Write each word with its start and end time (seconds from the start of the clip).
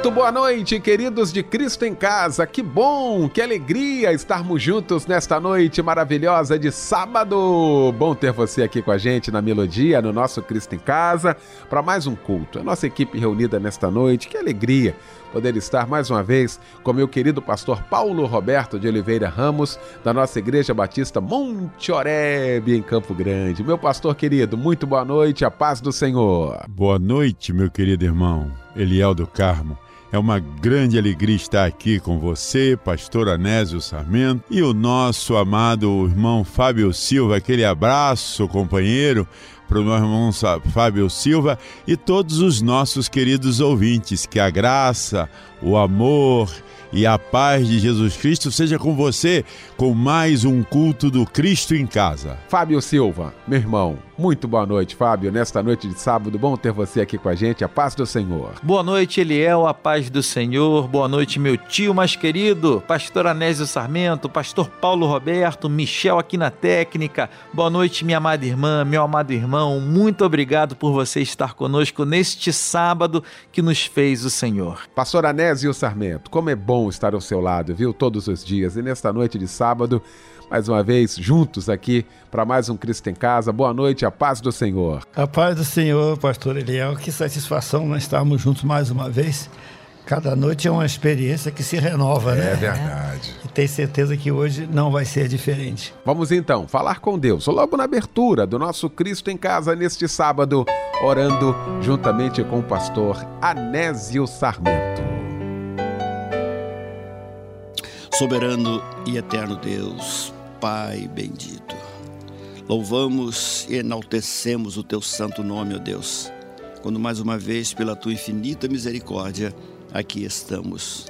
Muito 0.00 0.12
boa 0.12 0.32
noite, 0.32 0.80
queridos 0.80 1.30
de 1.30 1.42
Cristo 1.42 1.84
em 1.84 1.94
Casa. 1.94 2.46
Que 2.46 2.62
bom, 2.62 3.28
que 3.28 3.42
alegria 3.42 4.14
estarmos 4.14 4.62
juntos 4.62 5.06
nesta 5.06 5.38
noite 5.38 5.82
maravilhosa 5.82 6.58
de 6.58 6.72
sábado. 6.72 7.94
Bom 7.98 8.14
ter 8.14 8.32
você 8.32 8.62
aqui 8.62 8.80
com 8.80 8.90
a 8.90 8.96
gente 8.96 9.30
na 9.30 9.42
Melodia, 9.42 10.00
no 10.00 10.10
nosso 10.10 10.40
Cristo 10.40 10.74
em 10.74 10.78
Casa, 10.78 11.36
para 11.68 11.82
mais 11.82 12.06
um 12.06 12.16
culto. 12.16 12.58
A 12.58 12.62
nossa 12.62 12.86
equipe 12.86 13.18
reunida 13.18 13.60
nesta 13.60 13.90
noite, 13.90 14.26
que 14.26 14.38
alegria 14.38 14.96
poder 15.34 15.54
estar 15.54 15.86
mais 15.86 16.08
uma 16.08 16.22
vez 16.22 16.58
com 16.82 16.94
meu 16.94 17.06
querido 17.06 17.42
pastor 17.42 17.82
Paulo 17.82 18.24
Roberto 18.24 18.80
de 18.80 18.88
Oliveira 18.88 19.28
Ramos, 19.28 19.78
da 20.02 20.14
nossa 20.14 20.38
Igreja 20.38 20.72
Batista 20.72 21.20
Monte 21.20 21.92
Oreb, 21.92 22.74
em 22.74 22.80
Campo 22.80 23.12
Grande. 23.12 23.62
Meu 23.62 23.76
pastor 23.76 24.14
querido, 24.14 24.56
muito 24.56 24.86
boa 24.86 25.04
noite, 25.04 25.44
a 25.44 25.50
paz 25.50 25.78
do 25.78 25.92
Senhor. 25.92 26.64
Boa 26.70 26.98
noite, 26.98 27.52
meu 27.52 27.70
querido 27.70 28.02
irmão 28.02 28.50
Eliel 28.74 29.14
do 29.14 29.26
Carmo. 29.26 29.76
É 30.12 30.18
uma 30.18 30.40
grande 30.40 30.98
alegria 30.98 31.36
estar 31.36 31.64
aqui 31.64 32.00
com 32.00 32.18
você, 32.18 32.76
pastor 32.76 33.28
Anésio 33.28 33.80
Sarmento, 33.80 34.42
e 34.50 34.60
o 34.60 34.74
nosso 34.74 35.36
amado 35.36 36.08
irmão 36.10 36.42
Fábio 36.42 36.92
Silva. 36.92 37.36
Aquele 37.36 37.64
abraço, 37.64 38.48
companheiro 38.48 39.26
para 39.68 39.78
o 39.78 39.84
meu 39.84 39.94
irmão 39.94 40.32
Fábio 40.72 41.08
Silva 41.08 41.56
e 41.86 41.96
todos 41.96 42.40
os 42.40 42.60
nossos 42.60 43.08
queridos 43.08 43.60
ouvintes. 43.60 44.26
Que 44.26 44.40
a 44.40 44.50
graça, 44.50 45.30
o 45.62 45.76
amor 45.76 46.52
e 46.92 47.06
a 47.06 47.18
paz 47.18 47.66
de 47.66 47.78
Jesus 47.78 48.16
Cristo 48.16 48.50
seja 48.50 48.78
com 48.78 48.94
você 48.94 49.44
com 49.76 49.94
mais 49.94 50.44
um 50.44 50.62
culto 50.62 51.10
do 51.10 51.24
Cristo 51.24 51.74
em 51.74 51.86
casa. 51.86 52.38
Fábio 52.48 52.80
Silva, 52.82 53.32
meu 53.46 53.58
irmão, 53.58 53.98
muito 54.20 54.46
boa 54.46 54.66
noite, 54.66 54.94
Fábio. 54.94 55.32
Nesta 55.32 55.62
noite 55.62 55.88
de 55.88 55.98
sábado, 55.98 56.38
bom 56.38 56.54
ter 56.54 56.72
você 56.72 57.00
aqui 57.00 57.16
com 57.16 57.30
a 57.30 57.34
gente. 57.34 57.64
A 57.64 57.68
paz 57.68 57.94
do 57.94 58.04
Senhor. 58.04 58.52
Boa 58.62 58.82
noite, 58.82 59.20
Eliel, 59.22 59.66
a 59.66 59.72
paz 59.72 60.10
do 60.10 60.22
Senhor. 60.22 60.86
Boa 60.86 61.08
noite, 61.08 61.38
meu 61.38 61.56
tio 61.56 61.94
mais 61.94 62.16
querido, 62.16 62.82
pastor 62.86 63.26
Anésio 63.26 63.66
Sarmento, 63.66 64.28
pastor 64.28 64.68
Paulo 64.68 65.06
Roberto, 65.06 65.70
Michel 65.70 66.18
aqui 66.18 66.36
na 66.36 66.50
técnica. 66.50 67.30
Boa 67.52 67.70
noite, 67.70 68.04
minha 68.04 68.18
amada 68.18 68.44
irmã, 68.44 68.84
meu 68.84 69.02
amado 69.02 69.32
irmão. 69.32 69.80
Muito 69.80 70.22
obrigado 70.22 70.76
por 70.76 70.92
você 70.92 71.22
estar 71.22 71.54
conosco 71.54 72.04
neste 72.04 72.52
sábado 72.52 73.24
que 73.50 73.62
nos 73.62 73.86
fez 73.86 74.22
o 74.26 74.28
Senhor. 74.28 74.82
Pastor 74.94 75.24
Anésio 75.24 75.72
Sarmento, 75.72 76.30
como 76.30 76.50
é 76.50 76.54
bom 76.54 76.79
bom 76.80 76.88
estar 76.88 77.14
ao 77.14 77.20
seu 77.20 77.40
lado, 77.40 77.74
viu? 77.74 77.92
Todos 77.92 78.26
os 78.26 78.42
dias. 78.42 78.76
E 78.76 78.82
nesta 78.82 79.12
noite 79.12 79.38
de 79.38 79.46
sábado, 79.46 80.02
mais 80.50 80.66
uma 80.66 80.82
vez, 80.82 81.16
juntos 81.16 81.68
aqui 81.68 82.06
para 82.30 82.44
mais 82.44 82.70
um 82.70 82.76
Cristo 82.76 83.10
em 83.10 83.14
Casa. 83.14 83.52
Boa 83.52 83.74
noite, 83.74 84.06
a 84.06 84.10
paz 84.10 84.40
do 84.40 84.50
Senhor. 84.50 85.02
A 85.14 85.26
paz 85.26 85.56
do 85.56 85.64
Senhor, 85.64 86.16
pastor 86.16 86.56
Eliel. 86.56 86.96
Que 86.96 87.12
satisfação 87.12 87.86
nós 87.86 88.02
estarmos 88.02 88.40
juntos 88.40 88.62
mais 88.62 88.90
uma 88.90 89.10
vez. 89.10 89.50
Cada 90.06 90.34
noite 90.34 90.66
é 90.66 90.70
uma 90.70 90.86
experiência 90.86 91.52
que 91.52 91.62
se 91.62 91.76
renova, 91.76 92.32
é 92.32 92.36
né? 92.36 92.52
É 92.52 92.56
verdade. 92.56 93.36
E 93.44 93.48
tenho 93.48 93.68
certeza 93.68 94.16
que 94.16 94.32
hoje 94.32 94.66
não 94.72 94.90
vai 94.90 95.04
ser 95.04 95.28
diferente. 95.28 95.94
Vamos 96.04 96.32
então 96.32 96.66
falar 96.66 96.98
com 97.00 97.18
Deus, 97.18 97.46
logo 97.46 97.76
na 97.76 97.84
abertura 97.84 98.46
do 98.46 98.58
nosso 98.58 98.88
Cristo 98.88 99.30
em 99.30 99.36
Casa 99.36 99.76
neste 99.76 100.08
sábado, 100.08 100.64
orando 101.04 101.54
juntamente 101.82 102.42
com 102.42 102.60
o 102.60 102.62
pastor 102.62 103.24
Anésio 103.40 104.26
Sarmento. 104.26 105.19
Soberano 108.20 108.82
e 109.06 109.16
eterno 109.16 109.56
Deus, 109.56 110.30
Pai 110.60 111.08
bendito, 111.08 111.74
louvamos 112.68 113.66
e 113.66 113.76
enaltecemos 113.76 114.76
o 114.76 114.82
teu 114.82 115.00
santo 115.00 115.42
nome, 115.42 115.74
ó 115.74 115.78
Deus, 115.78 116.30
quando 116.82 117.00
mais 117.00 117.18
uma 117.18 117.38
vez, 117.38 117.72
pela 117.72 117.96
tua 117.96 118.12
infinita 118.12 118.68
misericórdia, 118.68 119.54
aqui 119.90 120.22
estamos, 120.22 121.06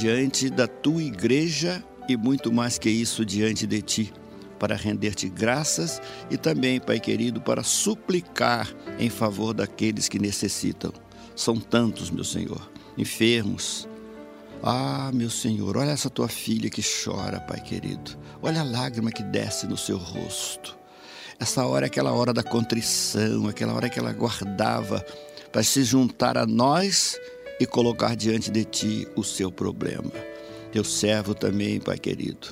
diante 0.00 0.48
da 0.48 0.66
tua 0.66 1.02
igreja 1.02 1.84
e 2.08 2.16
muito 2.16 2.50
mais 2.50 2.78
que 2.78 2.88
isso, 2.88 3.22
diante 3.22 3.66
de 3.66 3.82
ti, 3.82 4.12
para 4.58 4.74
render-te 4.74 5.28
graças 5.28 6.00
e 6.30 6.38
também, 6.38 6.80
Pai 6.80 6.98
querido, 6.98 7.38
para 7.38 7.62
suplicar 7.62 8.74
em 8.98 9.10
favor 9.10 9.52
daqueles 9.52 10.08
que 10.08 10.18
necessitam. 10.18 10.90
São 11.34 11.60
tantos, 11.60 12.10
meu 12.10 12.24
Senhor, 12.24 12.66
enfermos, 12.96 13.86
ah, 14.62 15.10
meu 15.12 15.30
Senhor, 15.30 15.76
olha 15.76 15.90
essa 15.90 16.10
tua 16.10 16.28
filha 16.28 16.70
que 16.70 16.82
chora, 16.82 17.40
Pai 17.40 17.60
querido. 17.60 18.12
Olha 18.42 18.60
a 18.60 18.64
lágrima 18.64 19.12
que 19.12 19.22
desce 19.22 19.66
no 19.66 19.76
seu 19.76 19.96
rosto. 19.96 20.76
Essa 21.38 21.66
hora 21.66 21.86
é 21.86 21.88
aquela 21.88 22.12
hora 22.12 22.32
da 22.32 22.42
contrição, 22.42 23.46
aquela 23.46 23.74
hora 23.74 23.88
que 23.88 23.98
ela 23.98 24.12
guardava 24.12 25.04
para 25.52 25.62
se 25.62 25.84
juntar 25.84 26.38
a 26.38 26.46
nós 26.46 27.18
e 27.60 27.66
colocar 27.66 28.16
diante 28.16 28.50
de 28.50 28.64
ti 28.64 29.08
o 29.14 29.22
seu 29.22 29.52
problema. 29.52 30.10
Teu 30.72 30.82
servo 30.84 31.34
também, 31.34 31.78
Pai 31.78 31.98
querido, 31.98 32.48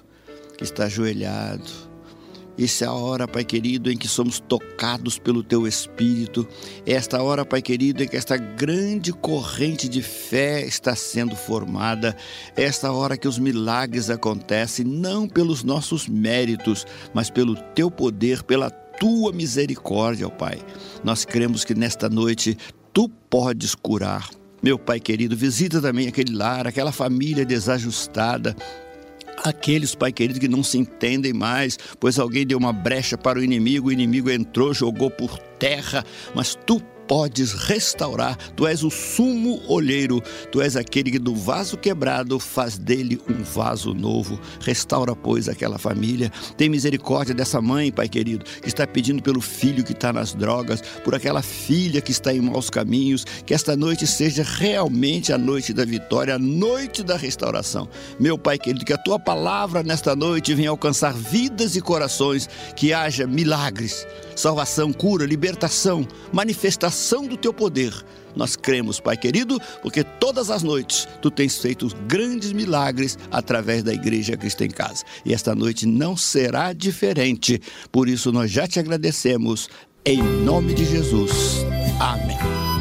que 0.57 0.65
está 0.65 0.85
ajoelhado, 0.85 1.71
essa 2.57 2.85
é 2.85 2.89
a 2.89 2.93
hora, 2.93 3.27
Pai 3.27 3.45
querido, 3.45 3.91
em 3.91 3.97
que 3.97 4.07
somos 4.07 4.39
tocados 4.39 5.19
pelo 5.19 5.43
Teu 5.43 5.67
Espírito. 5.67 6.47
Esta 6.87 7.21
hora, 7.21 7.45
Pai 7.45 7.61
querido, 7.61 8.03
em 8.03 8.09
que 8.09 8.17
esta 8.17 8.37
grande 8.37 9.13
corrente 9.13 9.89
de 9.89 10.01
fé 10.01 10.65
está 10.65 10.95
sendo 10.95 11.35
formada. 11.35 12.17
Esta 12.57 12.93
hora 12.93 13.17
que 13.17 13.27
os 13.27 13.39
milagres 13.39 14.09
acontecem, 14.09 14.85
não 14.85 15.29
pelos 15.29 15.65
nossos 15.65 16.07
méritos, 16.07 16.87
mas 17.13 17.29
pelo 17.29 17.57
Teu 17.57 17.91
poder, 17.91 18.43
pela 18.45 18.71
Tua 18.71 19.33
misericórdia, 19.33 20.29
ó 20.29 20.31
Pai. 20.31 20.61
Nós 21.03 21.25
cremos 21.25 21.65
que 21.65 21.75
nesta 21.75 22.09
noite 22.09 22.57
Tu 22.93 23.09
podes 23.09 23.75
curar. 23.75 24.31
Meu 24.63 24.79
Pai 24.79 25.01
querido, 25.01 25.37
visita 25.37 25.81
também 25.83 26.07
aquele 26.07 26.33
lar, 26.33 26.69
aquela 26.69 26.93
família 26.93 27.45
desajustada 27.45 28.57
Aqueles, 29.43 29.95
Pai 29.95 30.13
querido, 30.13 30.41
que 30.41 30.49
não 30.49 30.63
se 30.63 30.79
entendem 30.79 31.33
mais, 31.33 31.79
pois 31.99 32.19
alguém 32.19 32.47
deu 32.47 32.59
uma 32.59 32.73
brecha 32.73 33.19
para 33.19 33.39
o 33.39 33.43
inimigo, 33.43 33.89
o 33.89 33.93
inimigo 33.93 34.31
entrou, 34.31 34.73
jogou 34.73 35.11
por 35.11 35.39
terra, 35.59 36.05
mas 36.35 36.55
tu 36.55 36.81
podes 37.07 37.53
restaurar. 37.53 38.37
Tu 38.57 38.67
és 38.67 38.83
o 38.83 38.91
sumo 38.91 39.61
olheiro, 39.69 40.23
tu 40.51 40.61
és 40.61 40.77
aquele 40.77 41.11
que 41.11 41.19
do 41.19 41.35
vaso 41.35 41.77
quebrado 41.77 42.39
faz 42.39 42.79
dele 42.79 43.21
um 43.29 43.43
vaso 43.43 43.95
novo. 43.95 44.41
Restaura, 44.61 45.15
pois, 45.15 45.49
aquela 45.49 45.79
família. 45.79 46.31
Tem 46.57 46.69
misericórdia 46.69 47.35
dessa 47.35 47.61
mãe, 47.61 47.93
Pai 47.93 48.09
querido, 48.09 48.45
que 48.45 48.69
está 48.69 48.87
pedindo 48.87 49.23
pelo 49.23 49.41
filho 49.41 49.85
que 49.85 49.93
está 49.93 50.13
nas 50.13 50.35
drogas, 50.35 50.83
por 51.03 51.15
aquela 51.15 51.43
filha 51.43 52.01
que 52.01 52.13
está 52.13 52.33
em 52.33 52.41
maus 52.41 52.71
caminhos. 52.71 53.25
Que 53.45 53.55
esta 53.55 53.77
noite 53.77 54.07
seja 54.07 54.43
realmente 54.43 55.33
a 55.33 55.39
noite 55.39 55.73
da 55.73 55.85
vitória, 55.85 56.35
a 56.35 56.39
noite 56.39 57.03
da 57.03 57.17
restauração. 57.17 57.89
Meu 58.19 58.39
Pai 58.39 58.59
querido, 58.59 58.85
que 58.85 58.93
a 58.93 58.99
tua 58.99 59.19
palavra 59.19 59.83
nesta 59.83 60.17
noite 60.17 60.55
venha 60.55 60.71
alcançar 60.71 61.13
vidas 61.13 61.77
e 61.77 61.81
corações, 61.81 62.49
que 62.77 62.93
haja 62.93 63.27
milagres, 63.27 64.07
salvação, 64.37 64.93
cura, 64.93 65.27
libertação, 65.27 66.07
manifestação 66.33 66.94
manifestação 66.95 67.27
do 67.27 67.37
teu 67.37 67.53
poder. 67.53 67.93
Nós 68.37 68.57
cremos, 68.57 68.99
Pai 68.99 69.17
querido, 69.17 69.61
porque 69.83 70.03
todas 70.03 70.51
as 70.51 70.63
noites 70.63 71.07
tu 71.21 71.31
tens 71.31 71.59
feito 71.59 71.89
grandes 72.07 72.53
milagres 72.53 73.19
através 73.31 73.83
da 73.83 73.93
Igreja 73.93 74.37
Cristo 74.37 74.65
em 74.65 74.71
Casa. 74.71 75.05
E 75.25 75.35
esta 75.35 75.55
noite 75.55 75.87
não 75.87 76.17
será 76.17 76.73
diferente. 76.73 77.61
Por 77.93 78.09
isso 78.09 78.33
nós 78.33 78.51
já 78.51 78.67
te 78.67 78.79
agradecemos. 78.79 79.69
Em 80.05 80.23
nome 80.23 80.75
de 80.75 80.85
Jesus. 80.85 81.65
Amém. 81.99 82.74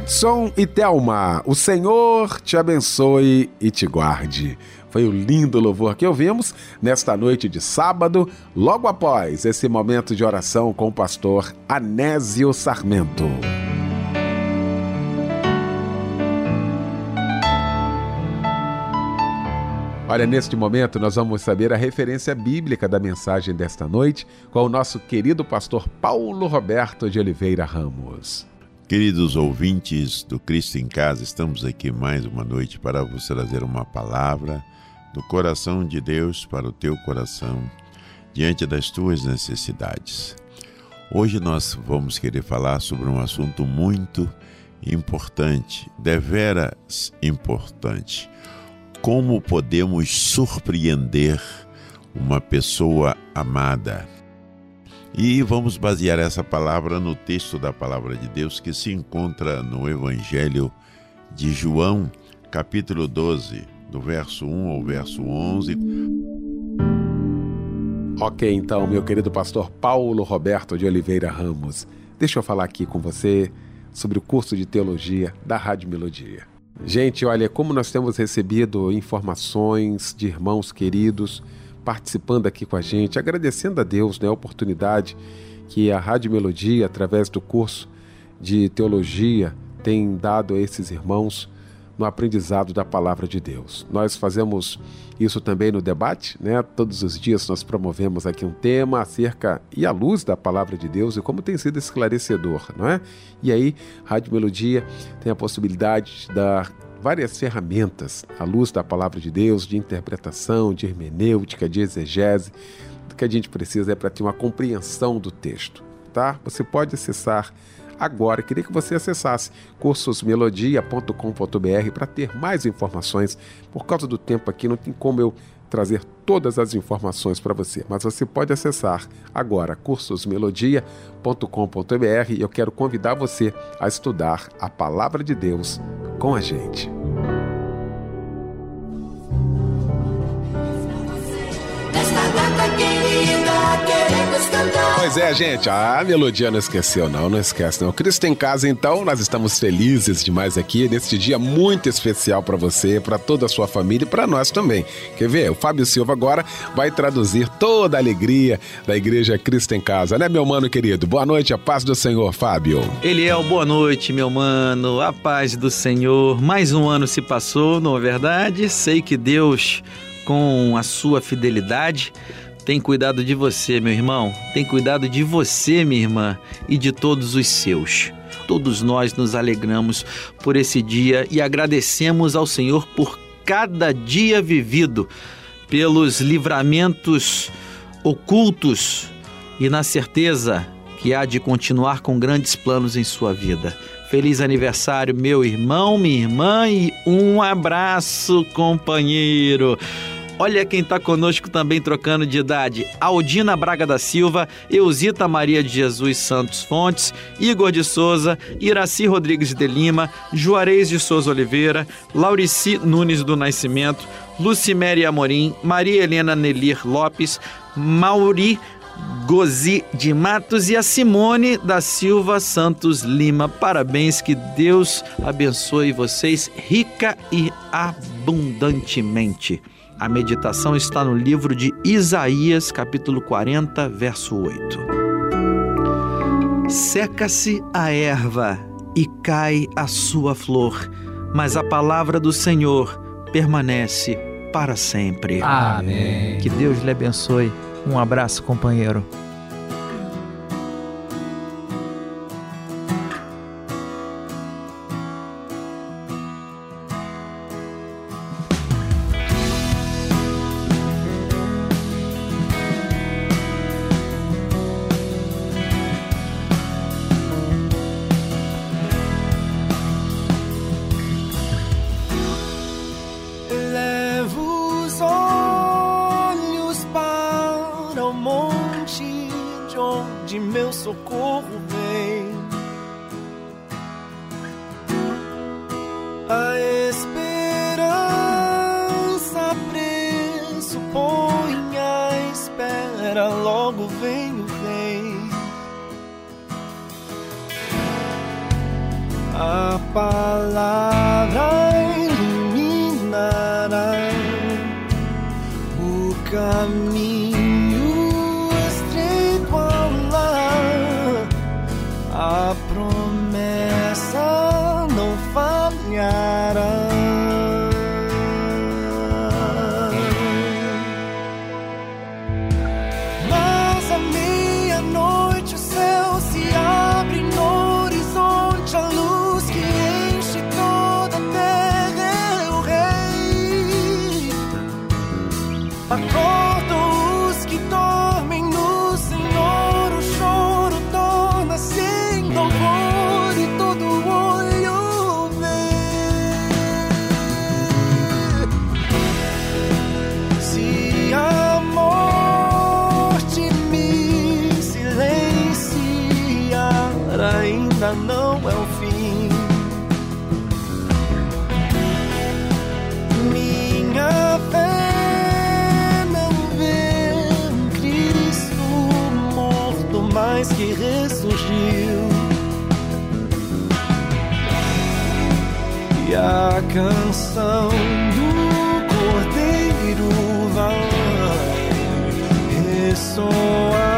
Edson 0.00 0.50
e 0.56 0.66
Thelma, 0.66 1.42
o 1.44 1.54
Senhor 1.54 2.40
te 2.40 2.56
abençoe 2.56 3.50
e 3.60 3.70
te 3.70 3.86
guarde. 3.86 4.58
Foi 4.88 5.04
o 5.04 5.10
lindo 5.10 5.60
louvor 5.60 5.94
que 5.94 6.06
ouvimos 6.06 6.54
nesta 6.80 7.16
noite 7.16 7.50
de 7.50 7.60
sábado, 7.60 8.28
logo 8.56 8.88
após 8.88 9.44
esse 9.44 9.68
momento 9.68 10.16
de 10.16 10.24
oração 10.24 10.72
com 10.72 10.88
o 10.88 10.92
pastor 10.92 11.54
Anésio 11.68 12.52
Sarmento. 12.54 13.28
Olha, 20.08 20.26
neste 20.26 20.56
momento 20.56 20.98
nós 20.98 21.14
vamos 21.16 21.42
saber 21.42 21.72
a 21.74 21.76
referência 21.76 22.34
bíblica 22.34 22.88
da 22.88 22.98
mensagem 22.98 23.54
desta 23.54 23.86
noite 23.86 24.26
com 24.50 24.64
o 24.64 24.68
nosso 24.68 24.98
querido 24.98 25.44
pastor 25.44 25.86
Paulo 26.00 26.46
Roberto 26.46 27.08
de 27.08 27.20
Oliveira 27.20 27.66
Ramos. 27.66 28.49
Queridos 28.90 29.36
ouvintes 29.36 30.24
do 30.24 30.36
Cristo 30.40 30.76
em 30.76 30.88
Casa, 30.88 31.22
estamos 31.22 31.64
aqui 31.64 31.92
mais 31.92 32.26
uma 32.26 32.42
noite 32.42 32.76
para 32.76 33.04
vos 33.04 33.24
trazer 33.24 33.62
uma 33.62 33.84
palavra 33.84 34.64
do 35.14 35.22
coração 35.28 35.86
de 35.86 36.00
Deus 36.00 36.44
para 36.44 36.66
o 36.66 36.72
teu 36.72 36.96
coração, 37.04 37.62
diante 38.34 38.66
das 38.66 38.90
tuas 38.90 39.24
necessidades. 39.24 40.34
Hoje 41.14 41.38
nós 41.38 41.78
vamos 41.86 42.18
querer 42.18 42.42
falar 42.42 42.80
sobre 42.80 43.08
um 43.08 43.20
assunto 43.20 43.64
muito 43.64 44.28
importante, 44.84 45.88
deveras 45.96 47.12
importante 47.22 48.28
como 49.00 49.40
podemos 49.40 50.10
surpreender 50.10 51.40
uma 52.12 52.40
pessoa 52.40 53.16
amada. 53.36 54.19
E 55.12 55.42
vamos 55.42 55.76
basear 55.76 56.18
essa 56.20 56.42
palavra 56.42 57.00
no 57.00 57.14
texto 57.16 57.58
da 57.58 57.72
palavra 57.72 58.16
de 58.16 58.28
Deus 58.28 58.60
que 58.60 58.72
se 58.72 58.92
encontra 58.92 59.62
no 59.62 59.88
Evangelho 59.88 60.70
de 61.34 61.52
João, 61.52 62.10
capítulo 62.50 63.08
12, 63.08 63.66
do 63.90 64.00
verso 64.00 64.46
1 64.46 64.68
ao 64.68 64.84
verso 64.84 65.22
11. 65.22 65.76
Ok, 68.20 68.52
então, 68.52 68.86
meu 68.86 69.02
querido 69.02 69.30
pastor 69.30 69.68
Paulo 69.68 70.22
Roberto 70.22 70.78
de 70.78 70.86
Oliveira 70.86 71.30
Ramos, 71.30 71.88
deixa 72.18 72.38
eu 72.38 72.42
falar 72.42 72.64
aqui 72.64 72.86
com 72.86 73.00
você 73.00 73.50
sobre 73.92 74.18
o 74.18 74.22
curso 74.22 74.56
de 74.56 74.64
teologia 74.64 75.34
da 75.44 75.56
Rádio 75.56 75.88
Melodia. 75.88 76.46
Gente, 76.84 77.26
olha, 77.26 77.48
como 77.48 77.74
nós 77.74 77.90
temos 77.90 78.16
recebido 78.16 78.92
informações 78.92 80.14
de 80.16 80.28
irmãos 80.28 80.70
queridos 80.70 81.42
participando 81.84 82.46
aqui 82.46 82.64
com 82.64 82.76
a 82.76 82.80
gente, 82.80 83.18
agradecendo 83.18 83.80
a 83.80 83.84
Deus 83.84 84.18
né, 84.20 84.28
a 84.28 84.32
oportunidade 84.32 85.16
que 85.68 85.90
a 85.90 85.98
Rádio 85.98 86.30
Melodia, 86.30 86.86
através 86.86 87.28
do 87.28 87.40
curso 87.40 87.88
de 88.40 88.68
teologia, 88.68 89.54
tem 89.82 90.16
dado 90.16 90.54
a 90.54 90.58
esses 90.58 90.90
irmãos 90.90 91.48
no 92.00 92.06
aprendizado 92.06 92.72
da 92.72 92.84
palavra 92.84 93.28
de 93.28 93.38
Deus. 93.38 93.86
Nós 93.92 94.16
fazemos 94.16 94.80
isso 95.18 95.38
também 95.38 95.70
no 95.70 95.82
debate, 95.82 96.38
né? 96.40 96.62
Todos 96.62 97.02
os 97.02 97.20
dias 97.20 97.46
nós 97.46 97.62
promovemos 97.62 98.26
aqui 98.26 98.44
um 98.44 98.52
tema 98.52 99.02
acerca 99.02 99.60
e 99.76 99.84
à 99.84 99.90
luz 99.90 100.24
da 100.24 100.34
palavra 100.34 100.78
de 100.78 100.88
Deus 100.88 101.18
e 101.18 101.20
como 101.20 101.42
tem 101.42 101.58
sido 101.58 101.78
esclarecedor, 101.78 102.70
não 102.74 102.88
é? 102.88 103.02
E 103.42 103.52
aí, 103.52 103.74
Rádio 104.02 104.32
Melodia 104.32 104.82
tem 105.20 105.30
a 105.30 105.36
possibilidade 105.36 106.26
de 106.26 106.34
dar 106.34 106.72
várias 107.00 107.38
ferramentas 107.38 108.24
à 108.38 108.44
luz 108.44 108.70
da 108.70 108.84
palavra 108.84 109.18
de 109.18 109.30
Deus, 109.30 109.66
de 109.66 109.76
interpretação, 109.76 110.74
de 110.74 110.86
hermenêutica, 110.86 111.68
de 111.68 111.80
exegese. 111.80 112.52
O 113.10 113.14
que 113.14 113.24
a 113.24 113.28
gente 113.28 113.48
precisa 113.48 113.92
é 113.92 113.94
para 113.94 114.10
ter 114.10 114.22
uma 114.22 114.32
compreensão 114.32 115.18
do 115.18 115.30
texto, 115.30 115.82
tá? 116.12 116.38
Você 116.44 116.62
pode 116.62 116.94
acessar 116.94 117.52
agora. 117.98 118.42
Queria 118.42 118.64
que 118.64 118.72
você 118.72 118.94
acessasse 118.94 119.50
cursosmelodia.com.br 119.78 121.90
para 121.92 122.06
ter 122.06 122.34
mais 122.36 122.64
informações. 122.64 123.36
Por 123.70 123.84
causa 123.84 124.06
do 124.06 124.16
tempo 124.16 124.50
aqui, 124.50 124.66
não 124.66 124.76
tem 124.76 124.92
como 124.92 125.20
eu 125.20 125.34
trazer 125.70 126.04
todas 126.26 126.58
as 126.58 126.74
informações 126.74 127.40
para 127.40 127.54
você, 127.54 127.86
mas 127.88 128.02
você 128.02 128.26
pode 128.26 128.52
acessar 128.52 129.08
agora 129.32 129.76
cursosmelodia.com.br 129.76 132.30
e 132.30 132.40
eu 132.40 132.48
quero 132.48 132.72
convidar 132.72 133.14
você 133.14 133.54
a 133.78 133.86
estudar 133.88 134.48
a 134.60 134.68
palavra 134.68 135.24
de 135.24 135.34
Deus 135.34 135.80
com 136.18 136.34
a 136.34 136.40
gente. 136.40 136.90
Pois 144.96 145.16
é, 145.16 145.34
gente, 145.34 145.68
a 145.68 146.04
melodia 146.06 146.50
não 146.50 146.58
esqueceu, 146.58 147.08
não, 147.08 147.28
não 147.28 147.38
esquece, 147.38 147.82
não. 147.82 147.90
Cristo 147.90 148.26
em 148.26 148.34
casa, 148.34 148.68
então, 148.68 149.04
nós 149.04 149.18
estamos 149.18 149.58
felizes 149.58 150.22
demais 150.22 150.56
aqui 150.56 150.88
neste 150.88 151.18
dia 151.18 151.38
muito 151.38 151.88
especial 151.88 152.42
para 152.42 152.56
você, 152.56 153.00
para 153.00 153.18
toda 153.18 153.46
a 153.46 153.48
sua 153.48 153.66
família 153.66 154.04
e 154.04 154.08
para 154.08 154.26
nós 154.26 154.50
também. 154.50 154.84
Quer 155.16 155.28
ver? 155.28 155.50
O 155.50 155.54
Fábio 155.54 155.84
Silva 155.84 156.12
agora 156.12 156.44
vai 156.76 156.90
traduzir 156.90 157.48
toda 157.48 157.96
a 157.96 158.00
alegria 158.00 158.60
da 158.86 158.96
Igreja 158.96 159.36
Cristo 159.36 159.74
em 159.74 159.80
Casa, 159.80 160.18
né, 160.18 160.28
meu 160.28 160.44
mano 160.44 160.70
querido? 160.70 161.06
Boa 161.06 161.26
noite, 161.26 161.52
a 161.52 161.58
paz 161.58 161.82
do 161.82 161.94
Senhor, 161.94 162.32
Fábio. 162.32 162.82
Eliel, 163.02 163.42
boa 163.42 163.64
noite, 163.64 164.12
meu 164.12 164.30
mano, 164.30 165.00
a 165.00 165.12
paz 165.12 165.56
do 165.56 165.70
Senhor. 165.70 166.40
Mais 166.40 166.72
um 166.72 166.88
ano 166.88 167.06
se 167.06 167.20
passou, 167.20 167.80
não 167.80 167.96
é 167.96 168.00
verdade? 168.00 168.68
Sei 168.68 169.02
que 169.02 169.16
Deus, 169.16 169.82
com 170.24 170.76
a 170.76 170.82
sua 170.82 171.20
fidelidade, 171.20 172.12
tem 172.70 172.80
cuidado 172.80 173.24
de 173.24 173.34
você, 173.34 173.80
meu 173.80 173.92
irmão. 173.92 174.32
Tem 174.54 174.64
cuidado 174.64 175.08
de 175.08 175.24
você, 175.24 175.84
minha 175.84 176.02
irmã, 176.02 176.38
e 176.68 176.78
de 176.78 176.92
todos 176.92 177.34
os 177.34 177.48
seus. 177.48 178.12
Todos 178.46 178.80
nós 178.80 179.12
nos 179.12 179.34
alegramos 179.34 180.06
por 180.40 180.54
esse 180.54 180.80
dia 180.80 181.26
e 181.32 181.40
agradecemos 181.40 182.36
ao 182.36 182.46
Senhor 182.46 182.86
por 182.94 183.18
cada 183.44 183.92
dia 183.92 184.40
vivido, 184.40 185.08
pelos 185.68 186.20
livramentos 186.20 187.50
ocultos 188.04 189.08
e 189.58 189.68
na 189.68 189.82
certeza 189.82 190.64
que 190.98 191.12
há 191.12 191.24
de 191.24 191.40
continuar 191.40 192.02
com 192.02 192.20
grandes 192.20 192.54
planos 192.54 192.96
em 192.96 193.02
sua 193.02 193.34
vida. 193.34 193.76
Feliz 194.12 194.40
aniversário, 194.40 195.12
meu 195.12 195.44
irmão, 195.44 195.98
minha 195.98 196.20
irmã, 196.20 196.68
e 196.68 196.92
um 197.04 197.42
abraço, 197.42 198.44
companheiro. 198.54 199.76
Olha 200.40 200.64
quem 200.64 200.80
está 200.80 200.98
conosco 200.98 201.50
também 201.50 201.82
trocando 201.82 202.26
de 202.26 202.38
idade: 202.38 202.86
Aldina 202.98 203.54
Braga 203.54 203.86
da 203.86 203.98
Silva, 203.98 204.48
Eusita 204.70 205.28
Maria 205.28 205.62
de 205.62 205.68
Jesus 205.68 206.16
Santos 206.16 206.62
Fontes, 206.64 207.12
Igor 207.38 207.70
de 207.70 207.84
Souza, 207.84 208.38
Iraci 208.58 209.04
Rodrigues 209.04 209.52
de 209.52 209.66
Lima, 209.66 210.10
Juarez 210.32 210.88
de 210.88 210.98
Souza 210.98 211.30
Oliveira, 211.30 211.86
Laurici 212.14 212.78
Nunes 212.78 213.22
do 213.22 213.36
Nascimento, 213.36 214.08
Lucimere 214.38 215.04
Amorim, 215.04 215.54
Maria 215.62 216.04
Helena 216.04 216.34
Nelir 216.34 216.88
Lopes, 216.88 217.38
Mauri 217.76 218.58
Gozi 219.26 219.84
de 219.92 220.14
Matos 220.14 220.70
e 220.70 220.76
a 220.76 220.82
Simone 220.82 221.58
da 221.58 221.82
Silva 221.82 222.40
Santos 222.40 223.02
Lima. 223.02 223.46
Parabéns, 223.46 224.22
que 224.22 224.34
Deus 224.34 225.04
abençoe 225.22 225.92
vocês 225.92 226.50
rica 226.56 227.14
e 227.30 227.52
abundantemente. 227.70 229.60
A 230.00 230.08
meditação 230.08 230.74
está 230.74 231.04
no 231.04 231.14
livro 231.14 231.54
de 231.54 231.74
Isaías, 231.84 232.72
capítulo 232.72 233.20
40, 233.20 233.86
verso 233.90 234.34
8. 234.34 234.78
Seca-se 236.70 237.62
a 237.74 237.92
erva 237.92 238.58
e 238.96 239.04
cai 239.22 239.66
a 239.76 239.86
sua 239.86 240.34
flor, 240.34 240.90
mas 241.34 241.54
a 241.54 241.62
palavra 241.62 242.18
do 242.18 242.32
Senhor 242.32 242.98
permanece 243.30 244.18
para 244.54 244.74
sempre. 244.74 245.42
Amém. 245.42 246.38
Que 246.38 246.48
Deus 246.48 246.82
lhe 246.82 246.90
abençoe. 246.90 247.52
Um 247.86 247.98
abraço, 247.98 248.42
companheiro. 248.42 249.04
De 280.30 280.38
meu 280.38 280.72
socorro 280.72 281.58
vem. 281.66 282.30
A 286.28 286.56
esperança 286.88 287.96
pressupõe 290.52 291.76
a 291.76 292.10
espera, 292.32 293.26
logo 293.26 293.88
vem 294.00 294.30
o 294.30 294.46
rei. 294.62 295.02
A 299.34 299.80
palavra 299.92 301.72
iluminará 302.54 303.94
o 305.80 306.14
caminho. 306.30 307.09
Canção 376.72 377.68
do 377.68 378.30
cordeiro 378.94 380.08
vai 380.52 380.88
ressoar. 382.88 383.89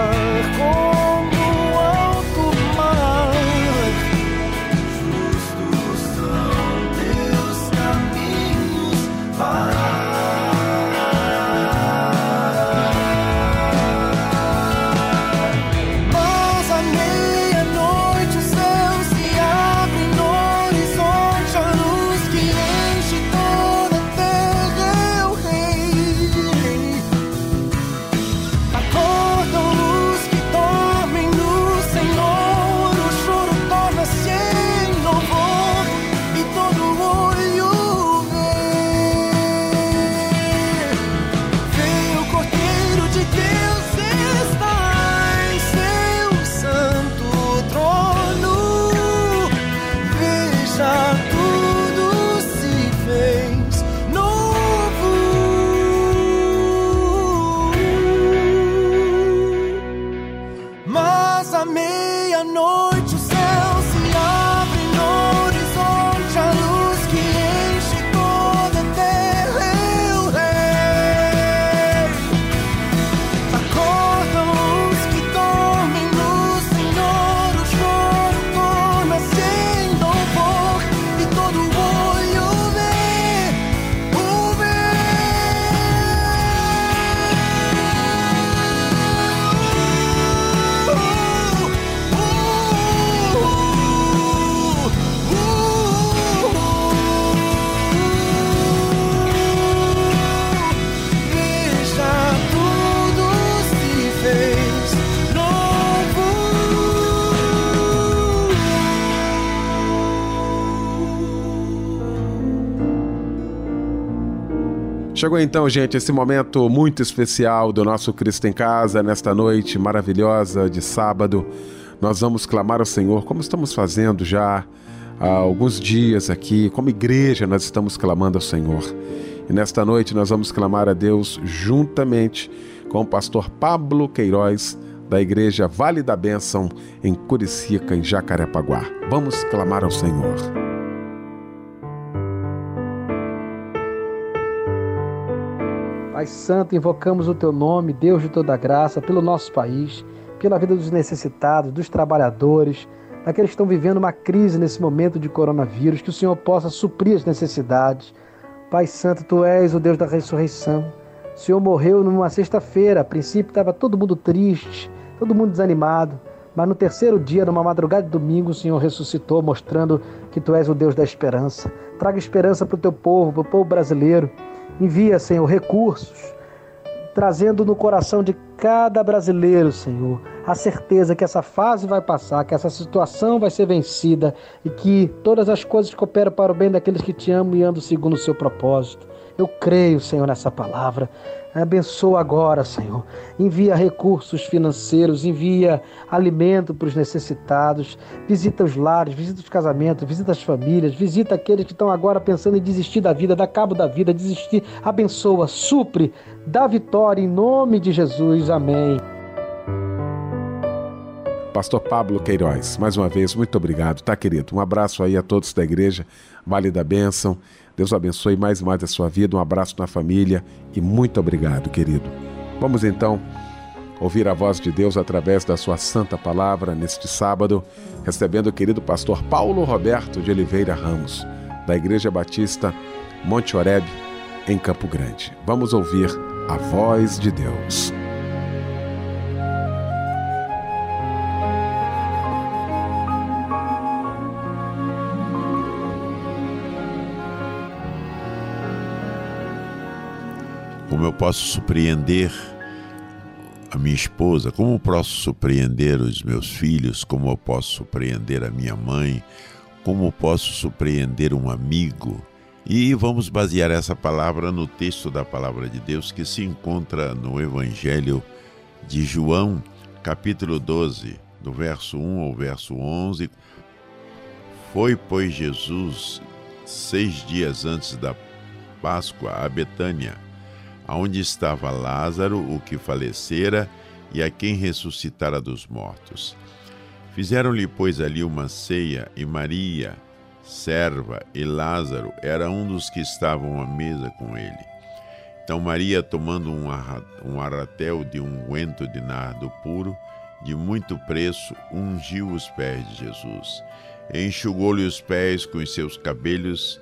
Chegou 115.22 115.38
então, 115.38 115.68
gente, 115.68 115.96
esse 115.96 116.10
momento 116.10 116.68
muito 116.68 117.00
especial 117.00 117.72
do 117.72 117.84
nosso 117.84 118.12
Cristo 118.12 118.48
em 118.48 118.52
Casa, 118.52 119.04
nesta 119.04 119.32
noite 119.32 119.78
maravilhosa 119.78 120.68
de 120.68 120.82
sábado. 120.82 121.46
Nós 122.00 122.18
vamos 122.18 122.44
clamar 122.44 122.80
ao 122.80 122.84
Senhor, 122.84 123.24
como 123.24 123.40
estamos 123.40 123.72
fazendo 123.72 124.24
já 124.24 124.64
há 125.20 125.28
alguns 125.28 125.78
dias 125.78 126.28
aqui, 126.28 126.70
como 126.70 126.88
igreja, 126.88 127.46
nós 127.46 127.62
estamos 127.62 127.96
clamando 127.96 128.36
ao 128.36 128.42
Senhor. 128.42 128.82
E 129.48 129.52
nesta 129.52 129.84
noite 129.84 130.12
nós 130.12 130.28
vamos 130.28 130.50
clamar 130.50 130.88
a 130.88 130.92
Deus 130.92 131.40
juntamente 131.44 132.50
com 132.88 133.02
o 133.02 133.06
pastor 133.06 133.48
Pablo 133.48 134.08
Queiroz, 134.08 134.76
da 135.08 135.20
igreja 135.20 135.68
Vale 135.68 136.02
da 136.02 136.16
Bênção, 136.16 136.68
em 137.00 137.14
Curicica, 137.14 137.94
em 137.94 138.02
Jacarepaguá. 138.02 138.84
Vamos 139.08 139.44
clamar 139.44 139.84
ao 139.84 139.90
Senhor. 139.92 140.71
Pai 146.22 146.26
Santo, 146.28 146.76
invocamos 146.76 147.26
o 147.26 147.34
Teu 147.34 147.50
nome, 147.50 147.92
Deus 147.92 148.22
de 148.22 148.28
toda 148.28 148.56
graça, 148.56 149.02
pelo 149.02 149.20
nosso 149.20 149.52
país, 149.52 150.04
pela 150.38 150.56
vida 150.56 150.76
dos 150.76 150.88
necessitados, 150.88 151.72
dos 151.72 151.88
trabalhadores, 151.88 152.88
daqueles 153.24 153.50
que 153.50 153.54
estão 153.54 153.66
vivendo 153.66 153.96
uma 153.96 154.12
crise 154.12 154.56
nesse 154.56 154.80
momento 154.80 155.18
de 155.18 155.28
coronavírus, 155.28 156.00
que 156.00 156.10
o 156.10 156.12
Senhor 156.12 156.36
possa 156.36 156.70
suprir 156.70 157.16
as 157.16 157.24
necessidades. 157.24 158.14
Pai 158.70 158.86
Santo, 158.86 159.24
Tu 159.24 159.44
és 159.44 159.74
o 159.74 159.80
Deus 159.80 159.98
da 159.98 160.06
ressurreição. 160.06 160.92
O 161.34 161.40
Senhor 161.40 161.58
morreu 161.58 162.04
numa 162.04 162.30
sexta-feira, 162.30 163.00
a 163.00 163.04
princípio 163.04 163.50
estava 163.50 163.72
todo 163.72 163.98
mundo 163.98 164.14
triste, 164.14 164.88
todo 165.18 165.34
mundo 165.34 165.50
desanimado. 165.50 166.20
Mas 166.54 166.68
no 166.68 166.76
terceiro 166.76 167.18
dia, 167.18 167.44
numa 167.44 167.64
madrugada 167.64 168.04
de 168.04 168.10
domingo, 168.10 168.50
o 168.50 168.54
Senhor 168.54 168.78
ressuscitou, 168.78 169.42
mostrando 169.42 170.00
que 170.30 170.40
Tu 170.40 170.54
és 170.54 170.68
o 170.68 170.74
Deus 170.74 170.94
da 170.94 171.02
esperança. 171.02 171.72
Traga 171.98 172.16
esperança 172.16 172.64
para 172.64 172.76
o 172.76 172.78
Teu 172.78 172.92
povo, 172.92 173.32
para 173.32 173.40
o 173.40 173.44
povo 173.44 173.64
brasileiro. 173.64 174.30
Envia, 174.80 175.18
Senhor, 175.18 175.44
recursos, 175.46 176.34
trazendo 177.14 177.64
no 177.64 177.76
coração 177.76 178.22
de 178.22 178.34
cada 178.56 179.02
brasileiro, 179.02 179.72
Senhor, 179.72 180.20
a 180.46 180.54
certeza 180.54 181.14
que 181.14 181.24
essa 181.24 181.42
fase 181.42 181.86
vai 181.86 182.00
passar, 182.00 182.44
que 182.44 182.54
essa 182.54 182.70
situação 182.70 183.38
vai 183.38 183.50
ser 183.50 183.66
vencida 183.66 184.34
e 184.64 184.70
que 184.70 185.12
todas 185.22 185.48
as 185.48 185.64
coisas 185.64 185.92
cooperam 185.92 186.32
para 186.32 186.52
o 186.52 186.54
bem 186.54 186.70
daqueles 186.70 187.02
que 187.02 187.12
te 187.12 187.30
amam 187.30 187.56
e 187.56 187.62
andam 187.62 187.82
segundo 187.82 188.14
o 188.14 188.18
seu 188.18 188.34
propósito. 188.34 189.11
Eu 189.36 189.48
creio, 189.48 190.00
Senhor, 190.00 190.26
nessa 190.26 190.50
palavra. 190.50 191.08
Abençoa 191.54 192.20
agora, 192.20 192.64
Senhor. 192.64 193.04
Envia 193.38 193.74
recursos 193.74 194.42
financeiros, 194.44 195.24
envia 195.24 195.82
alimento 196.10 196.72
para 196.72 196.88
os 196.88 196.94
necessitados. 196.94 197.98
Visita 198.26 198.64
os 198.64 198.74
lares, 198.74 199.14
visita 199.14 199.40
os 199.40 199.48
casamentos, 199.48 200.08
visita 200.08 200.32
as 200.32 200.42
famílias, 200.42 200.94
visita 200.94 201.34
aqueles 201.34 201.66
que 201.66 201.72
estão 201.72 201.90
agora 201.90 202.20
pensando 202.20 202.56
em 202.56 202.62
desistir 202.62 203.00
da 203.00 203.12
vida, 203.12 203.36
dar 203.36 203.46
cabo 203.46 203.74
da 203.74 203.86
vida, 203.86 204.14
desistir. 204.14 204.62
Abençoa, 204.82 205.46
supre, 205.46 206.12
dá 206.46 206.66
vitória 206.66 207.20
em 207.20 207.28
nome 207.28 207.78
de 207.78 207.92
Jesus. 207.92 208.48
Amém. 208.48 208.96
Pastor 211.52 211.80
Pablo 211.80 212.18
Queiroz, 212.18 212.78
mais 212.78 212.96
uma 212.96 213.10
vez, 213.10 213.34
muito 213.34 213.54
obrigado, 213.58 214.00
tá, 214.00 214.16
querido? 214.16 214.56
Um 214.56 214.60
abraço 214.60 215.02
aí 215.02 215.18
a 215.18 215.22
todos 215.22 215.52
da 215.52 215.62
igreja, 215.62 216.06
Vale 216.46 216.70
da 216.70 216.82
Bênção. 216.82 217.36
Deus 217.76 217.92
abençoe 217.92 218.36
mais 218.36 218.60
e 218.60 218.64
mais 218.64 218.82
a 218.82 218.86
sua 218.86 219.08
vida. 219.08 219.36
Um 219.36 219.40
abraço 219.40 219.74
na 219.78 219.86
família 219.86 220.44
e 220.74 220.80
muito 220.80 221.18
obrigado, 221.18 221.70
querido. 221.70 222.08
Vamos 222.60 222.84
então 222.84 223.20
ouvir 224.00 224.26
a 224.26 224.34
voz 224.34 224.58
de 224.58 224.72
Deus 224.72 224.96
através 224.96 225.44
da 225.44 225.56
sua 225.56 225.76
santa 225.76 226.18
palavra 226.18 226.74
neste 226.74 227.06
sábado, 227.06 227.62
recebendo 228.04 228.48
o 228.48 228.52
querido 228.52 228.82
pastor 228.82 229.22
Paulo 229.24 229.64
Roberto 229.64 230.20
de 230.20 230.30
Oliveira 230.30 230.74
Ramos, 230.74 231.24
da 231.66 231.76
Igreja 231.76 232.10
Batista 232.10 232.74
Monte 233.24 233.56
Oreb, 233.56 233.84
em 234.48 234.58
Campo 234.58 234.88
Grande. 234.88 235.32
Vamos 235.46 235.72
ouvir 235.72 236.10
a 236.48 236.56
voz 236.56 237.18
de 237.20 237.30
Deus. 237.30 237.92
Como 250.92 251.06
eu 251.06 251.12
posso 251.14 251.46
surpreender 251.46 252.30
a 253.70 253.78
minha 253.78 253.94
esposa, 253.94 254.52
como 254.52 254.74
eu 254.74 254.78
posso 254.78 255.08
surpreender 255.08 255.98
os 255.98 256.22
meus 256.22 256.50
filhos, 256.50 257.02
como 257.02 257.30
eu 257.30 257.36
posso 257.38 257.76
surpreender 257.76 258.44
a 258.44 258.50
minha 258.50 258.76
mãe, 258.76 259.24
como 259.82 260.04
eu 260.04 260.12
posso 260.12 260.52
surpreender 260.52 261.32
um 261.32 261.48
amigo. 261.48 262.20
E 262.66 262.92
vamos 262.92 263.30
basear 263.30 263.70
essa 263.70 263.96
palavra 263.96 264.52
no 264.52 264.66
texto 264.66 265.10
da 265.10 265.24
palavra 265.24 265.66
de 265.66 265.80
Deus 265.80 266.12
que 266.12 266.26
se 266.26 266.44
encontra 266.44 267.14
no 267.14 267.40
Evangelho 267.40 268.22
de 268.86 269.02
João, 269.02 269.64
capítulo 270.02 270.60
12, 270.60 271.18
do 271.40 271.52
verso 271.52 271.96
1 271.96 272.20
ao 272.20 272.34
verso 272.34 272.74
11. 272.74 273.30
Foi, 274.74 274.94
pois, 274.94 275.32
Jesus, 275.32 276.20
seis 276.66 277.26
dias 277.26 277.64
antes 277.64 277.96
da 277.96 278.14
Páscoa, 278.82 279.42
a 279.42 279.48
Betânia 279.48 280.31
aonde 280.92 281.20
estava 281.20 281.70
Lázaro, 281.70 282.38
o 282.38 282.60
que 282.60 282.76
falecera 282.76 283.66
e 284.12 284.22
a 284.22 284.28
quem 284.28 284.56
ressuscitara 284.56 285.40
dos 285.40 285.66
mortos. 285.66 286.36
Fizeram-lhe, 287.14 287.66
pois, 287.66 287.98
ali 287.98 288.22
uma 288.22 288.46
ceia, 288.46 289.10
e 289.16 289.24
Maria, 289.24 289.96
serva, 290.44 291.22
e 291.34 291.46
Lázaro 291.46 292.12
era 292.20 292.50
um 292.50 292.68
dos 292.68 292.90
que 292.90 293.00
estavam 293.00 293.58
à 293.58 293.66
mesa 293.66 294.10
com 294.18 294.36
ele. 294.36 294.64
Então 295.42 295.58
Maria, 295.58 296.02
tomando 296.02 296.52
um 296.52 297.40
arratel 297.40 298.04
de 298.04 298.20
unguento 298.20 298.86
de 298.86 299.00
nardo 299.00 299.50
puro, 299.62 299.96
de 300.44 300.54
muito 300.54 300.98
preço, 301.06 301.56
ungiu 301.72 302.30
os 302.30 302.50
pés 302.50 302.86
de 302.90 303.06
Jesus. 303.06 303.64
Enxugou-lhe 304.12 304.84
os 304.84 305.00
pés 305.00 305.46
com 305.46 305.56
os 305.56 305.72
seus 305.72 305.96
cabelos 305.96 306.78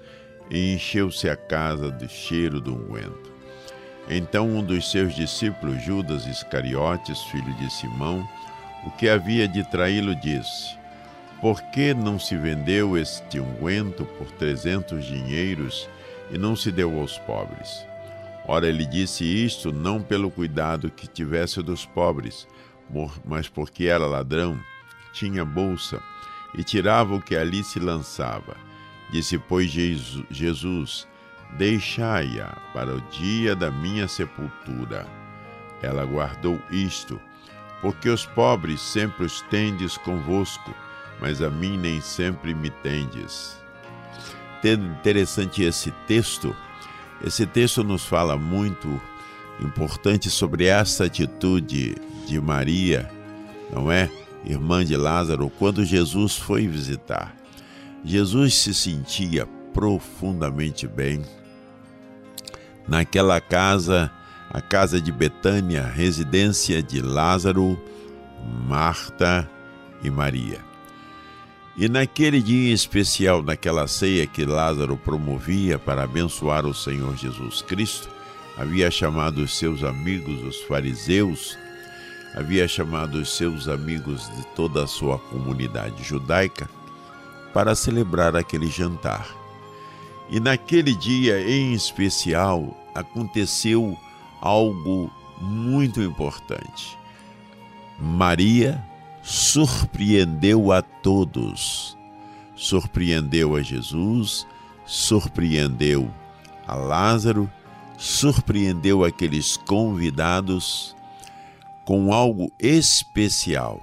e 0.51 0.75
encheu-se 0.75 1.31
a 1.31 1.37
casa 1.37 1.93
de 1.93 2.09
cheiro 2.09 2.61
do 2.61 2.75
unguento. 2.75 3.30
Então 4.09 4.49
um 4.49 4.63
dos 4.63 4.91
seus 4.91 5.15
discípulos, 5.15 5.83
Judas 5.83 6.27
Iscariotes, 6.27 7.23
filho 7.25 7.53
de 7.55 7.71
Simão, 7.71 8.29
o 8.85 8.91
que 8.91 9.09
havia 9.09 9.47
de 9.47 9.63
traí-lo, 9.65 10.15
disse: 10.15 10.77
Por 11.41 11.61
que 11.71 11.95
não 11.95 12.19
se 12.19 12.37
vendeu 12.37 12.97
este 12.97 13.39
unguento 13.39 14.05
por 14.19 14.31
trezentos 14.33 15.05
dinheiros 15.05 15.89
e 16.31 16.39
não 16.39 16.57
se 16.57 16.73
deu 16.73 16.99
aos 16.99 17.19
pobres? 17.19 17.85
Ora, 18.47 18.67
ele 18.67 18.87
disse 18.87 19.25
isto 19.25 19.73
não 19.73 20.03
pelo 20.03 20.31
cuidado 20.31 20.91
que 20.91 21.07
tivesse 21.07 21.63
dos 21.63 21.87
pobres, 21.87 22.49
mas 23.25 23.49
porque 23.49 23.85
era 23.85 24.07
ladrão, 24.07 24.59
tinha 25.13 25.45
bolsa 25.45 26.03
e 26.57 26.65
tirava 26.65 27.15
o 27.15 27.23
que 27.23 27.37
ali 27.37 27.63
se 27.63 27.79
lançava. 27.79 28.57
Disse, 29.13 29.39
pois, 29.39 29.71
Jesus: 29.71 31.07
Deixai-a 31.57 32.57
para 32.73 32.95
o 32.95 33.01
dia 33.11 33.55
da 33.55 33.71
minha 33.71 34.07
sepultura. 34.09 35.07
Ela 35.83 36.05
guardou 36.05 36.61
isto, 36.71 37.21
porque 37.81 38.09
os 38.09 38.27
pobres 38.27 38.81
sempre 38.81 39.25
os 39.25 39.41
tendes 39.43 39.97
convosco, 39.97 40.75
mas 41.21 41.43
a 41.43 41.51
mim 41.51 41.77
nem 41.77 42.01
sempre 42.01 42.55
me 42.55 42.71
tendes. 42.71 43.59
Interessante 44.63 45.63
esse 45.63 45.91
texto. 46.07 46.55
Esse 47.25 47.47
texto 47.47 47.83
nos 47.83 48.05
fala 48.05 48.37
muito 48.37 49.01
importante 49.61 50.31
sobre 50.31 50.67
essa 50.67 51.05
atitude 51.05 51.97
de 52.27 52.41
Maria, 52.41 53.11
não 53.73 53.91
é? 53.91 54.11
Irmã 54.45 54.85
de 54.85 54.97
Lázaro, 54.97 55.51
quando 55.51 55.85
Jesus 55.85 56.37
foi 56.37 56.67
visitar. 56.67 57.35
Jesus 58.05 58.55
se 58.55 58.73
sentia 58.73 59.47
profundamente 59.75 60.87
bem 60.87 61.23
naquela 62.89 63.41
casa, 63.41 64.11
a 64.51 64.61
casa 64.61 65.01
de 65.01 65.13
Betânia, 65.13 65.85
residência 65.85 66.83
de 66.83 67.01
Lázaro, 67.01 67.79
Marta 68.67 69.49
e 70.03 70.11
Maria. 70.11 70.59
E 71.77 71.89
naquele 71.89 72.43
dia 72.43 72.75
especial, 72.75 73.43
naquela 73.43 73.87
ceia 73.87 74.27
que 74.27 74.45
Lázaro 74.45 74.97
promovia 74.97 75.79
para 75.79 76.03
abençoar 76.03 76.67
o 76.67 76.75
Senhor 76.75 77.17
Jesus 77.17 77.63
Cristo, 77.63 78.09
havia 78.59 78.91
chamado 78.91 79.39
os 79.39 79.57
seus 79.57 79.85
amigos, 79.85 80.43
os 80.43 80.61
fariseus, 80.63 81.57
havia 82.35 82.69
chamado 82.69 83.15
os 83.19 83.35
seus 83.37 83.69
amigos 83.69 84.29
de 84.37 84.47
toda 84.55 84.85
a 84.85 84.87
sua 84.87 85.19
comunidade 85.19 86.03
judaica 86.03 86.69
para 87.55 87.75
celebrar 87.75 88.37
aquele 88.37 88.69
jantar. 88.69 89.40
E 90.31 90.39
naquele 90.39 90.95
dia 90.95 91.41
em 91.41 91.73
especial, 91.73 92.77
aconteceu 92.95 93.99
algo 94.41 95.11
muito 95.41 96.01
importante. 96.01 96.97
Maria 97.99 98.83
surpreendeu 99.23 100.73
a 100.73 100.83
todos. 100.83 101.99
Surpreendeu 102.55 103.57
a 103.57 103.63
Jesus, 103.63 104.47
surpreendeu 104.87 106.11
a 106.67 106.75
Lázaro, 106.75 107.51
surpreendeu 107.97 109.05
aqueles 109.05 109.57
convidados 109.57 110.95
com 111.85 112.13
algo 112.13 112.53
especial. 112.59 113.81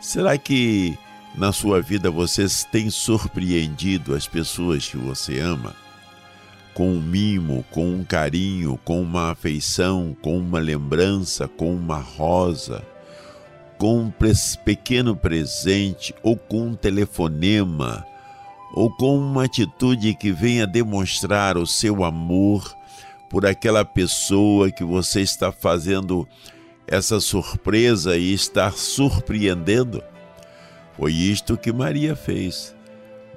Será 0.00 0.36
que 0.38 0.98
na 1.38 1.52
sua 1.52 1.80
vida 1.80 2.10
você 2.10 2.46
tem 2.70 2.90
surpreendido 2.90 4.14
as 4.14 4.26
pessoas 4.26 4.86
que 4.86 4.96
você 4.96 5.38
ama? 5.38 5.74
com 6.78 6.92
um 6.92 7.00
mimo, 7.00 7.64
com 7.72 7.92
um 7.92 8.04
carinho, 8.04 8.78
com 8.84 9.02
uma 9.02 9.32
afeição, 9.32 10.16
com 10.22 10.38
uma 10.38 10.60
lembrança, 10.60 11.48
com 11.48 11.74
uma 11.74 11.98
rosa, 11.98 12.86
com 13.76 14.02
um 14.02 14.12
pequeno 14.64 15.16
presente 15.16 16.14
ou 16.22 16.36
com 16.36 16.68
um 16.68 16.74
telefonema 16.76 18.06
ou 18.72 18.88
com 18.94 19.18
uma 19.18 19.46
atitude 19.46 20.14
que 20.14 20.30
venha 20.30 20.68
demonstrar 20.68 21.58
o 21.58 21.66
seu 21.66 22.04
amor 22.04 22.72
por 23.28 23.44
aquela 23.44 23.84
pessoa 23.84 24.70
que 24.70 24.84
você 24.84 25.20
está 25.20 25.50
fazendo 25.50 26.28
essa 26.86 27.18
surpresa 27.18 28.16
e 28.16 28.32
está 28.32 28.70
surpreendendo. 28.70 30.00
Foi 30.98 31.12
isto 31.12 31.56
que 31.56 31.72
Maria 31.72 32.16
fez. 32.16 32.74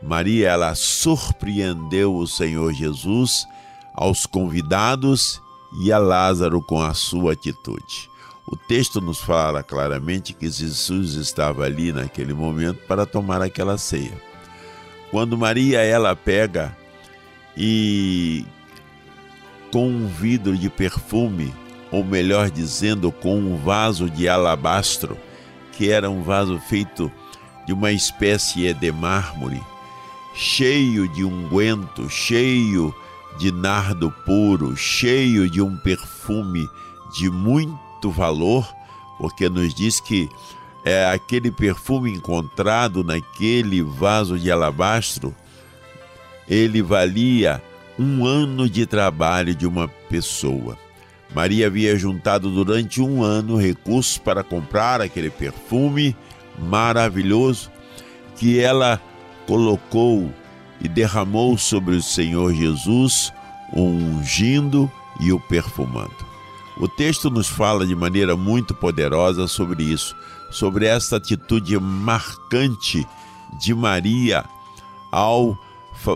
Maria 0.01 0.49
ela 0.49 0.73
surpreendeu 0.73 2.15
o 2.15 2.25
Senhor 2.25 2.73
Jesus 2.73 3.45
aos 3.93 4.25
convidados 4.25 5.39
e 5.83 5.91
a 5.91 5.99
Lázaro 5.99 6.59
com 6.59 6.81
a 6.81 6.95
sua 6.95 7.33
atitude. 7.33 8.09
O 8.47 8.57
texto 8.57 8.99
nos 8.99 9.19
fala 9.19 9.61
claramente 9.61 10.33
que 10.33 10.49
Jesus 10.49 11.13
estava 11.13 11.63
ali 11.63 11.91
naquele 11.91 12.33
momento 12.33 12.79
para 12.87 13.05
tomar 13.05 13.43
aquela 13.43 13.77
ceia. 13.77 14.19
Quando 15.11 15.37
Maria 15.37 15.81
ela 15.81 16.15
pega 16.15 16.75
e 17.55 18.43
com 19.71 19.87
um 19.87 20.07
vidro 20.07 20.57
de 20.57 20.69
perfume, 20.69 21.53
ou 21.91 22.03
melhor 22.03 22.49
dizendo, 22.49 23.11
com 23.11 23.37
um 23.37 23.55
vaso 23.55 24.09
de 24.09 24.27
alabastro, 24.27 25.15
que 25.73 25.91
era 25.91 26.09
um 26.09 26.23
vaso 26.23 26.59
feito 26.59 27.11
de 27.71 27.73
uma 27.73 27.93
espécie 27.93 28.73
de 28.73 28.91
mármore, 28.91 29.63
cheio 30.35 31.07
de 31.07 31.23
unguento, 31.23 32.09
cheio 32.09 32.93
de 33.39 33.49
nardo 33.49 34.11
puro, 34.25 34.75
cheio 34.75 35.49
de 35.49 35.61
um 35.61 35.77
perfume 35.77 36.67
de 37.17 37.29
muito 37.29 38.11
valor, 38.11 38.69
porque 39.17 39.47
nos 39.47 39.73
diz 39.73 40.01
que 40.01 40.27
é 40.83 41.05
aquele 41.05 41.49
perfume 41.49 42.11
encontrado 42.11 43.05
naquele 43.05 43.81
vaso 43.81 44.37
de 44.37 44.51
alabastro, 44.51 45.33
ele 46.49 46.81
valia 46.81 47.63
um 47.97 48.25
ano 48.25 48.69
de 48.69 48.85
trabalho 48.85 49.55
de 49.55 49.65
uma 49.65 49.87
pessoa. 49.87 50.77
Maria 51.33 51.67
havia 51.67 51.95
juntado 51.95 52.51
durante 52.51 53.01
um 53.01 53.23
ano 53.23 53.55
recursos 53.55 54.17
para 54.17 54.43
comprar 54.43 54.99
aquele 54.99 55.29
perfume 55.29 56.13
maravilhoso 56.57 57.71
que 58.35 58.59
ela 58.59 59.01
colocou 59.47 60.31
e 60.79 60.87
derramou 60.87 61.57
sobre 61.57 61.95
o 61.95 62.01
Senhor 62.01 62.53
Jesus, 62.53 63.31
o 63.73 63.81
ungindo 63.81 64.91
e 65.19 65.31
o 65.31 65.39
perfumando. 65.39 66.31
O 66.77 66.87
texto 66.87 67.29
nos 67.29 67.47
fala 67.47 67.85
de 67.85 67.95
maneira 67.95 68.35
muito 68.35 68.73
poderosa 68.73 69.47
sobre 69.47 69.83
isso, 69.83 70.15
sobre 70.49 70.85
essa 70.85 71.17
atitude 71.17 71.77
marcante 71.79 73.05
de 73.59 73.73
Maria 73.73 74.43
ao 75.11 75.57